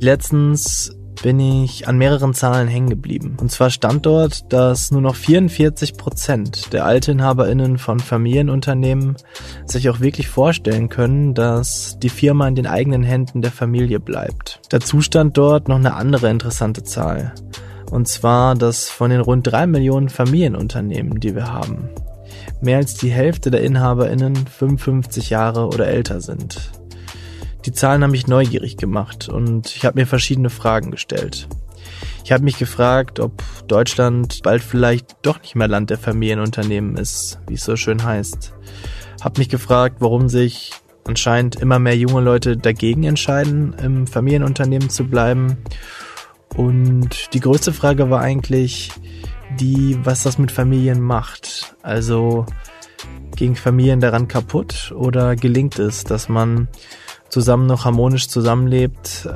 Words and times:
Letztens 0.00 0.96
bin 1.22 1.38
ich 1.38 1.86
an 1.86 1.98
mehreren 1.98 2.32
Zahlen 2.32 2.68
hängen 2.68 2.88
geblieben. 2.88 3.36
Und 3.38 3.52
zwar 3.52 3.68
stand 3.68 4.06
dort, 4.06 4.50
dass 4.50 4.90
nur 4.90 5.02
noch 5.02 5.14
44 5.14 5.98
Prozent 5.98 6.72
der 6.72 6.86
AltinhaberInnen 6.86 7.76
von 7.76 8.00
Familienunternehmen 8.00 9.16
sich 9.66 9.90
auch 9.90 10.00
wirklich 10.00 10.28
vorstellen 10.28 10.88
können, 10.88 11.34
dass 11.34 11.98
die 11.98 12.08
Firma 12.08 12.48
in 12.48 12.54
den 12.54 12.66
eigenen 12.66 13.02
Händen 13.02 13.42
der 13.42 13.52
Familie 13.52 14.00
bleibt. 14.00 14.60
Dazu 14.70 15.02
stand 15.02 15.36
dort 15.36 15.68
noch 15.68 15.76
eine 15.76 15.94
andere 15.94 16.30
interessante 16.30 16.82
Zahl. 16.82 17.34
Und 17.90 18.08
zwar, 18.08 18.54
dass 18.54 18.88
von 18.88 19.10
den 19.10 19.20
rund 19.20 19.46
drei 19.46 19.66
Millionen 19.66 20.08
Familienunternehmen, 20.08 21.20
die 21.20 21.34
wir 21.34 21.52
haben, 21.52 21.90
mehr 22.62 22.78
als 22.78 22.94
die 22.94 23.10
Hälfte 23.10 23.50
der 23.50 23.62
InhaberInnen 23.62 24.36
55 24.36 25.28
Jahre 25.28 25.66
oder 25.66 25.88
älter 25.88 26.22
sind. 26.22 26.70
Die 27.64 27.72
Zahlen 27.72 28.02
haben 28.02 28.12
mich 28.12 28.26
neugierig 28.26 28.76
gemacht 28.76 29.28
und 29.28 29.74
ich 29.76 29.84
habe 29.84 30.00
mir 30.00 30.06
verschiedene 30.06 30.50
Fragen 30.50 30.90
gestellt. 30.90 31.48
Ich 32.24 32.32
habe 32.32 32.44
mich 32.44 32.58
gefragt, 32.58 33.20
ob 33.20 33.42
Deutschland 33.66 34.40
bald 34.42 34.62
vielleicht 34.62 35.16
doch 35.22 35.40
nicht 35.40 35.54
mehr 35.56 35.68
Land 35.68 35.90
der 35.90 35.98
Familienunternehmen 35.98 36.96
ist, 36.96 37.40
wie 37.46 37.54
es 37.54 37.64
so 37.64 37.76
schön 37.76 38.04
heißt. 38.04 38.52
Hab 39.20 39.38
mich 39.38 39.48
gefragt, 39.48 39.96
warum 40.00 40.28
sich 40.28 40.72
anscheinend 41.06 41.56
immer 41.56 41.78
mehr 41.78 41.96
junge 41.96 42.20
Leute 42.20 42.56
dagegen 42.56 43.04
entscheiden, 43.04 43.74
im 43.82 44.06
Familienunternehmen 44.06 44.90
zu 44.90 45.04
bleiben. 45.04 45.58
Und 46.56 47.34
die 47.34 47.40
größte 47.40 47.72
Frage 47.72 48.10
war 48.10 48.20
eigentlich 48.20 48.92
die, 49.58 49.98
was 50.04 50.22
das 50.22 50.38
mit 50.38 50.52
Familien 50.52 51.00
macht. 51.00 51.74
Also 51.82 52.46
gehen 53.36 53.56
Familien 53.56 54.00
daran 54.00 54.28
kaputt 54.28 54.92
oder 54.94 55.36
gelingt 55.36 55.78
es, 55.78 56.04
dass 56.04 56.28
man 56.28 56.68
zusammen 57.30 57.66
noch 57.66 57.84
harmonisch 57.84 58.28
zusammenlebt, 58.28 59.28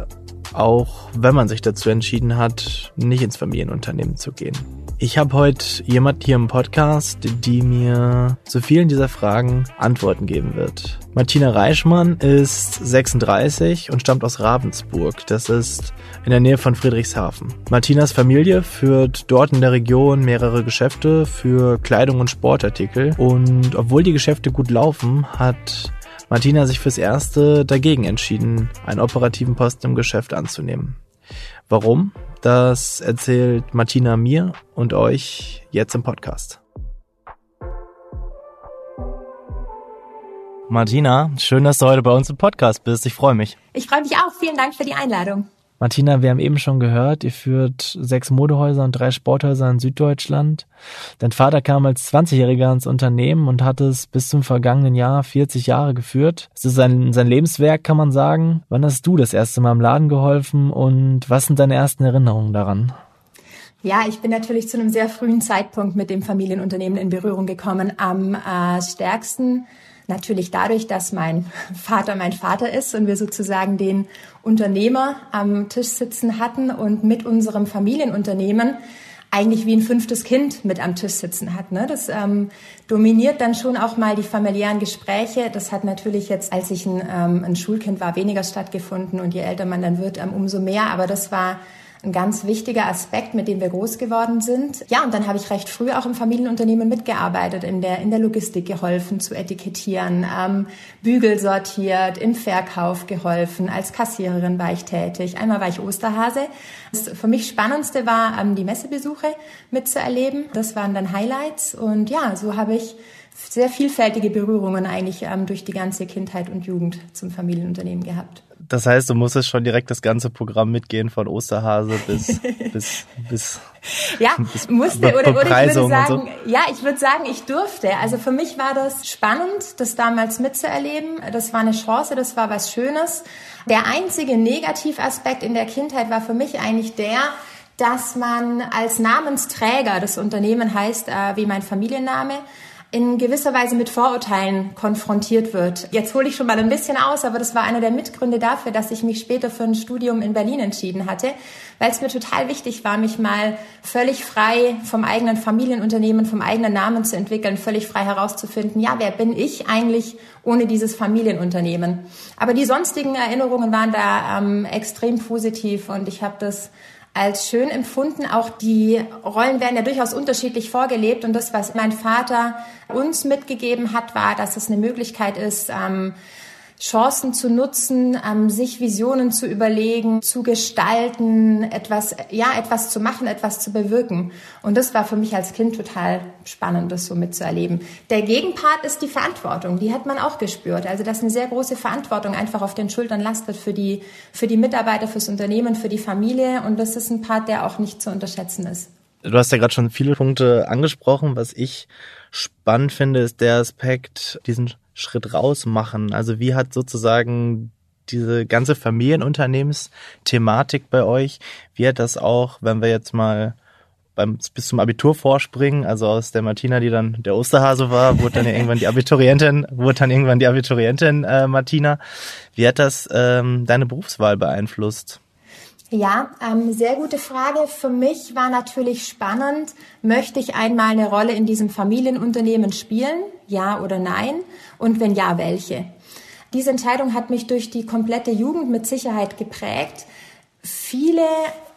auch 0.52 1.08
wenn 1.16 1.34
man 1.34 1.48
sich 1.48 1.62
dazu 1.62 1.90
entschieden 1.90 2.36
hat, 2.36 2.92
nicht 2.96 3.22
ins 3.22 3.36
Familienunternehmen 3.36 4.16
zu 4.16 4.32
gehen. 4.32 4.56
Ich 4.98 5.18
habe 5.18 5.34
heute 5.34 5.82
jemand 5.84 6.24
hier 6.24 6.36
im 6.36 6.46
Podcast, 6.46 7.18
die 7.24 7.62
mir 7.62 8.38
zu 8.44 8.60
vielen 8.60 8.88
dieser 8.88 9.08
Fragen 9.08 9.64
Antworten 9.76 10.24
geben 10.24 10.54
wird. 10.54 11.00
Martina 11.14 11.50
Reichmann 11.50 12.16
ist 12.18 12.74
36 12.74 13.92
und 13.92 14.00
stammt 14.00 14.24
aus 14.24 14.40
Ravensburg. 14.40 15.26
Das 15.26 15.48
ist 15.48 15.92
in 16.24 16.30
der 16.30 16.40
Nähe 16.40 16.58
von 16.58 16.74
Friedrichshafen. 16.74 17.52
Martinas 17.70 18.12
Familie 18.12 18.62
führt 18.62 19.30
dort 19.30 19.52
in 19.52 19.60
der 19.60 19.72
Region 19.72 20.24
mehrere 20.24 20.64
Geschäfte 20.64 21.26
für 21.26 21.78
Kleidung 21.78 22.20
und 22.20 22.30
Sportartikel. 22.30 23.14
Und 23.18 23.74
obwohl 23.74 24.04
die 24.04 24.12
Geschäfte 24.12 24.52
gut 24.52 24.70
laufen, 24.70 25.26
hat 25.26 25.92
Martina 26.28 26.66
sich 26.66 26.80
fürs 26.80 26.98
Erste 26.98 27.64
dagegen 27.64 28.04
entschieden, 28.04 28.70
einen 28.86 29.00
operativen 29.00 29.54
Posten 29.54 29.88
im 29.88 29.94
Geschäft 29.94 30.34
anzunehmen. 30.34 30.96
Warum? 31.68 32.12
Das 32.40 33.00
erzählt 33.00 33.74
Martina 33.74 34.16
mir 34.16 34.52
und 34.74 34.92
euch 34.92 35.66
jetzt 35.70 35.94
im 35.94 36.02
Podcast. 36.02 36.60
Martina, 40.68 41.30
schön, 41.38 41.64
dass 41.64 41.78
du 41.78 41.86
heute 41.86 42.02
bei 42.02 42.10
uns 42.10 42.30
im 42.30 42.36
Podcast 42.36 42.84
bist. 42.84 43.06
Ich 43.06 43.14
freue 43.14 43.34
mich. 43.34 43.56
Ich 43.74 43.86
freue 43.86 44.00
mich 44.00 44.12
auch. 44.12 44.32
Vielen 44.40 44.56
Dank 44.56 44.74
für 44.74 44.84
die 44.84 44.94
Einladung. 44.94 45.48
Martina, 45.84 46.22
wir 46.22 46.30
haben 46.30 46.38
eben 46.38 46.56
schon 46.56 46.80
gehört, 46.80 47.24
ihr 47.24 47.30
führt 47.30 47.98
sechs 48.00 48.30
Modehäuser 48.30 48.84
und 48.84 48.92
drei 48.92 49.10
Sporthäuser 49.10 49.68
in 49.68 49.78
Süddeutschland. 49.78 50.66
Dein 51.18 51.30
Vater 51.30 51.60
kam 51.60 51.84
als 51.84 52.10
20-Jähriger 52.10 52.72
ins 52.72 52.86
Unternehmen 52.86 53.48
und 53.48 53.60
hat 53.60 53.82
es 53.82 54.06
bis 54.06 54.30
zum 54.30 54.42
vergangenen 54.42 54.94
Jahr 54.94 55.22
40 55.22 55.66
Jahre 55.66 55.92
geführt. 55.92 56.48
Es 56.54 56.64
ist 56.64 56.74
sein, 56.74 57.12
sein 57.12 57.26
Lebenswerk, 57.26 57.84
kann 57.84 57.98
man 57.98 58.12
sagen. 58.12 58.62
Wann 58.70 58.82
hast 58.82 59.06
du 59.06 59.18
das 59.18 59.34
erste 59.34 59.60
Mal 59.60 59.72
im 59.72 59.82
Laden 59.82 60.08
geholfen 60.08 60.70
und 60.70 61.28
was 61.28 61.44
sind 61.44 61.58
deine 61.58 61.74
ersten 61.74 62.04
Erinnerungen 62.04 62.54
daran? 62.54 62.94
Ja, 63.82 64.04
ich 64.08 64.20
bin 64.20 64.30
natürlich 64.30 64.70
zu 64.70 64.80
einem 64.80 64.88
sehr 64.88 65.10
frühen 65.10 65.42
Zeitpunkt 65.42 65.96
mit 65.96 66.08
dem 66.08 66.22
Familienunternehmen 66.22 66.96
in 66.96 67.10
Berührung 67.10 67.44
gekommen. 67.44 67.92
Am 67.98 68.34
äh, 68.34 68.80
stärksten 68.80 69.66
Natürlich 70.06 70.50
dadurch, 70.50 70.86
dass 70.86 71.12
mein 71.12 71.46
Vater 71.74 72.14
mein 72.14 72.32
Vater 72.32 72.70
ist 72.70 72.94
und 72.94 73.06
wir 73.06 73.16
sozusagen 73.16 73.78
den 73.78 74.06
Unternehmer 74.44 75.16
am 75.32 75.68
Tisch 75.68 75.88
sitzen 75.88 76.38
hatten 76.38 76.70
und 76.70 77.02
mit 77.02 77.24
unserem 77.26 77.66
Familienunternehmen 77.66 78.76
eigentlich 79.34 79.66
wie 79.66 79.74
ein 79.74 79.80
fünftes 79.80 80.22
Kind 80.22 80.64
mit 80.64 80.78
am 80.78 80.94
Tisch 80.94 81.14
sitzen 81.14 81.54
hat. 81.54 81.72
Ne? 81.72 81.86
Das 81.88 82.08
ähm, 82.08 82.50
dominiert 82.86 83.40
dann 83.40 83.56
schon 83.56 83.76
auch 83.76 83.96
mal 83.96 84.14
die 84.14 84.22
familiären 84.22 84.78
Gespräche. 84.78 85.50
Das 85.52 85.72
hat 85.72 85.82
natürlich 85.82 86.28
jetzt, 86.28 86.52
als 86.52 86.70
ich 86.70 86.86
ein, 86.86 87.00
ähm, 87.00 87.44
ein 87.44 87.56
Schulkind 87.56 87.98
war, 87.98 88.14
weniger 88.14 88.44
stattgefunden 88.44 89.18
und 89.18 89.34
je 89.34 89.40
älter 89.40 89.64
man 89.64 89.82
dann 89.82 89.98
wird, 89.98 90.18
ähm, 90.18 90.32
umso 90.32 90.60
mehr. 90.60 90.86
Aber 90.86 91.08
das 91.08 91.32
war 91.32 91.58
ein 92.04 92.12
ganz 92.12 92.44
wichtiger 92.44 92.86
Aspekt, 92.86 93.34
mit 93.34 93.48
dem 93.48 93.60
wir 93.60 93.68
groß 93.68 93.98
geworden 93.98 94.40
sind. 94.40 94.84
Ja, 94.88 95.04
und 95.04 95.14
dann 95.14 95.26
habe 95.26 95.38
ich 95.38 95.50
recht 95.50 95.68
früh 95.68 95.90
auch 95.90 96.06
im 96.06 96.14
Familienunternehmen 96.14 96.88
mitgearbeitet, 96.88 97.64
in 97.64 97.80
der, 97.80 97.98
in 98.00 98.10
der 98.10 98.18
Logistik 98.18 98.66
geholfen 98.66 99.20
zu 99.20 99.34
etikettieren, 99.34 100.24
ähm, 100.24 100.66
Bügel 101.02 101.38
sortiert, 101.38 102.18
im 102.18 102.34
Verkauf 102.34 103.06
geholfen, 103.06 103.68
als 103.68 103.92
Kassiererin 103.92 104.58
war 104.58 104.72
ich 104.72 104.84
tätig. 104.84 105.38
Einmal 105.38 105.60
war 105.60 105.68
ich 105.68 105.80
Osterhase. 105.80 106.46
Das 106.92 107.08
für 107.08 107.28
mich 107.28 107.48
Spannendste 107.48 108.06
war, 108.06 108.38
ähm, 108.40 108.54
die 108.54 108.64
Messebesuche 108.64 109.28
mitzuerleben. 109.70 110.46
Das 110.52 110.76
waren 110.76 110.94
dann 110.94 111.12
Highlights 111.12 111.74
und 111.74 112.10
ja, 112.10 112.36
so 112.36 112.56
habe 112.56 112.74
ich 112.74 112.96
sehr 113.34 113.68
vielfältige 113.68 114.30
Berührungen 114.30 114.86
eigentlich 114.86 115.22
ähm, 115.22 115.46
durch 115.46 115.64
die 115.64 115.72
ganze 115.72 116.06
Kindheit 116.06 116.48
und 116.48 116.66
Jugend 116.66 116.98
zum 117.12 117.30
Familienunternehmen 117.30 118.04
gehabt. 118.04 118.42
Das 118.68 118.86
heißt, 118.86 119.10
du 119.10 119.14
musstest 119.14 119.48
schon 119.48 119.64
direkt 119.64 119.90
das 119.90 120.02
ganze 120.02 120.30
Programm 120.30 120.70
mitgehen 120.70 121.10
von 121.10 121.28
Osterhase 121.28 121.98
bis 122.06 122.40
bis 122.72 123.06
bis 123.28 123.60
ja 124.18 124.30
bis 124.52 124.68
musste 124.68 125.08
oder, 125.08 125.30
oder 125.30 125.42
ich 125.42 125.74
würde 125.74 125.88
sagen 125.88 126.30
so. 126.44 126.50
ja 126.50 126.60
ich 126.70 126.82
würde 126.82 126.98
sagen 126.98 127.24
ich 127.30 127.44
durfte. 127.44 127.96
Also 127.96 128.18
für 128.18 128.32
mich 128.32 128.58
war 128.58 128.74
das 128.74 129.08
spannend 129.08 129.78
das 129.78 129.96
damals 129.96 130.38
mitzuerleben. 130.40 131.20
Das 131.32 131.52
war 131.52 131.60
eine 131.60 131.72
Chance 131.72 132.14
das 132.14 132.36
war 132.36 132.50
was 132.50 132.72
Schönes. 132.72 133.24
Der 133.68 133.86
einzige 133.86 134.36
Negativaspekt 134.36 135.42
in 135.42 135.54
der 135.54 135.66
Kindheit 135.66 136.10
war 136.10 136.20
für 136.20 136.34
mich 136.34 136.60
eigentlich 136.60 136.94
der 136.94 137.18
dass 137.76 138.14
man 138.14 138.62
als 138.62 139.00
Namensträger 139.00 139.98
das 140.00 140.16
Unternehmen 140.16 140.74
heißt 140.74 141.08
äh, 141.08 141.34
wie 141.34 141.44
mein 141.44 141.62
Familienname 141.62 142.34
in 142.94 143.18
gewisser 143.18 143.52
Weise 143.52 143.74
mit 143.74 143.88
Vorurteilen 143.88 144.72
konfrontiert 144.76 145.52
wird. 145.52 145.88
Jetzt 145.90 146.14
hole 146.14 146.28
ich 146.28 146.36
schon 146.36 146.46
mal 146.46 146.60
ein 146.60 146.68
bisschen 146.68 146.96
aus, 146.96 147.24
aber 147.24 147.40
das 147.40 147.52
war 147.52 147.64
einer 147.64 147.80
der 147.80 147.90
Mitgründe 147.90 148.38
dafür, 148.38 148.70
dass 148.70 148.92
ich 148.92 149.02
mich 149.02 149.18
später 149.18 149.50
für 149.50 149.64
ein 149.64 149.74
Studium 149.74 150.22
in 150.22 150.32
Berlin 150.32 150.60
entschieden 150.60 151.10
hatte, 151.10 151.32
weil 151.80 151.90
es 151.90 152.00
mir 152.00 152.06
total 152.06 152.48
wichtig 152.48 152.84
war, 152.84 152.96
mich 152.96 153.18
mal 153.18 153.58
völlig 153.82 154.24
frei 154.24 154.76
vom 154.84 155.02
eigenen 155.02 155.36
Familienunternehmen, 155.36 156.24
vom 156.24 156.40
eigenen 156.40 156.72
Namen 156.72 157.04
zu 157.04 157.16
entwickeln, 157.16 157.56
völlig 157.56 157.88
frei 157.88 158.04
herauszufinden, 158.04 158.80
ja, 158.80 158.94
wer 158.98 159.10
bin 159.10 159.36
ich 159.36 159.66
eigentlich 159.66 160.16
ohne 160.44 160.68
dieses 160.68 160.94
Familienunternehmen? 160.94 162.06
Aber 162.36 162.54
die 162.54 162.64
sonstigen 162.64 163.16
Erinnerungen 163.16 163.72
waren 163.72 163.90
da 163.90 164.38
ähm, 164.38 164.66
extrem 164.66 165.18
positiv 165.18 165.88
und 165.88 166.06
ich 166.06 166.22
habe 166.22 166.36
das 166.38 166.70
als 167.14 167.48
schön 167.48 167.70
empfunden. 167.70 168.26
Auch 168.26 168.50
die 168.50 169.00
Rollen 169.24 169.60
werden 169.60 169.76
ja 169.76 169.82
durchaus 169.82 170.12
unterschiedlich 170.12 170.70
vorgelebt. 170.70 171.24
Und 171.24 171.32
das, 171.32 171.54
was 171.54 171.74
mein 171.74 171.92
Vater 171.92 172.58
uns 172.88 173.24
mitgegeben 173.24 173.92
hat, 173.92 174.14
war, 174.14 174.34
dass 174.34 174.56
es 174.56 174.66
eine 174.66 174.76
Möglichkeit 174.76 175.38
ist, 175.38 175.70
ähm, 175.70 176.14
Chancen 176.80 177.32
zu 177.32 177.48
nutzen, 177.48 178.18
ähm, 178.28 178.50
sich 178.50 178.80
Visionen 178.80 179.30
zu 179.30 179.46
überlegen, 179.46 180.22
zu 180.22 180.42
gestalten, 180.42 181.62
etwas, 181.62 182.16
ja, 182.30 182.46
etwas 182.58 182.90
zu 182.90 183.00
machen, 183.00 183.26
etwas 183.26 183.60
zu 183.60 183.72
bewirken. 183.72 184.32
Und 184.62 184.76
das 184.76 184.92
war 184.92 185.04
für 185.04 185.16
mich 185.16 185.34
als 185.36 185.52
Kind 185.52 185.76
total 185.76 186.20
spannend, 186.44 186.90
das 186.90 187.06
so 187.06 187.14
mitzuerleben. 187.14 187.80
Der 188.10 188.22
Gegenpart 188.22 188.84
ist 188.84 189.02
die 189.02 189.08
Verantwortung. 189.08 189.78
Die 189.78 189.92
hat 189.92 190.04
man 190.04 190.18
auch 190.18 190.38
gespürt. 190.38 190.86
Also, 190.86 191.04
dass 191.04 191.20
eine 191.20 191.30
sehr 191.30 191.46
große 191.46 191.76
Verantwortung 191.76 192.34
einfach 192.34 192.60
auf 192.60 192.74
den 192.74 192.90
Schultern 192.90 193.20
lastet 193.20 193.56
für 193.56 193.72
die, 193.72 194.02
für 194.32 194.46
die 194.46 194.56
Mitarbeiter, 194.56 195.06
fürs 195.06 195.28
Unternehmen, 195.28 195.76
für 195.76 195.88
die 195.88 195.98
Familie. 195.98 196.62
Und 196.66 196.78
das 196.78 196.96
ist 196.96 197.10
ein 197.10 197.22
Part, 197.22 197.48
der 197.48 197.66
auch 197.66 197.78
nicht 197.78 198.02
zu 198.02 198.10
unterschätzen 198.10 198.66
ist. 198.66 198.90
Du 199.22 199.38
hast 199.38 199.50
ja 199.52 199.58
gerade 199.58 199.72
schon 199.72 199.88
viele 199.88 200.14
Punkte 200.16 200.68
angesprochen. 200.68 201.34
Was 201.34 201.54
ich 201.54 201.88
spannend 202.30 202.92
finde, 202.92 203.20
ist 203.20 203.40
der 203.40 203.56
Aspekt, 203.56 204.38
diesen 204.46 204.74
Schritt 204.94 205.34
raus 205.34 205.66
machen? 205.66 206.14
Also 206.14 206.38
wie 206.38 206.54
hat 206.54 206.72
sozusagen 206.72 207.72
diese 208.08 208.46
ganze 208.46 208.74
Familienunternehmensthematik 208.74 210.90
bei 210.90 211.04
euch, 211.04 211.38
wie 211.74 211.86
hat 211.88 211.98
das 211.98 212.16
auch, 212.16 212.58
wenn 212.60 212.82
wir 212.82 212.88
jetzt 212.88 213.14
mal 213.14 213.54
beim, 214.14 214.38
bis 214.54 214.68
zum 214.68 214.80
Abitur 214.80 215.14
vorspringen, 215.14 215.84
also 215.84 216.06
aus 216.06 216.30
der 216.30 216.42
Martina, 216.42 216.80
die 216.80 216.90
dann 216.90 217.16
der 217.18 217.34
Osterhase 217.34 217.90
war, 217.90 218.20
wurde 218.20 218.34
dann 218.34 218.46
ja 218.46 218.52
irgendwann 218.52 218.78
die 218.78 218.86
Abiturientin, 218.86 219.66
wurde 219.70 220.00
dann 220.00 220.10
irgendwann 220.10 220.38
die 220.38 220.46
Abiturientin 220.46 221.24
äh, 221.24 221.48
Martina. 221.48 221.98
Wie 222.54 222.66
hat 222.66 222.78
das 222.78 223.08
ähm, 223.12 223.64
deine 223.66 223.86
Berufswahl 223.86 224.36
beeinflusst? 224.36 225.20
Ja, 225.94 226.30
ähm, 226.44 226.72
sehr 226.72 226.96
gute 226.96 227.18
Frage. 227.18 227.68
Für 227.68 227.88
mich 227.88 228.34
war 228.34 228.50
natürlich 228.50 229.06
spannend, 229.06 229.74
möchte 230.02 230.40
ich 230.40 230.56
einmal 230.56 230.90
eine 230.90 231.08
Rolle 231.08 231.30
in 231.34 231.46
diesem 231.46 231.70
Familienunternehmen 231.70 232.72
spielen? 232.72 233.22
Ja 233.46 233.80
oder 233.80 234.00
nein? 234.00 234.40
Und 234.76 234.98
wenn 234.98 235.14
ja, 235.14 235.38
welche? 235.38 235.84
Diese 236.52 236.70
Entscheidung 236.70 237.14
hat 237.14 237.30
mich 237.30 237.46
durch 237.46 237.70
die 237.70 237.86
komplette 237.86 238.32
Jugend 238.32 238.70
mit 238.70 238.88
Sicherheit 238.88 239.38
geprägt. 239.38 240.06
Viele 240.64 241.22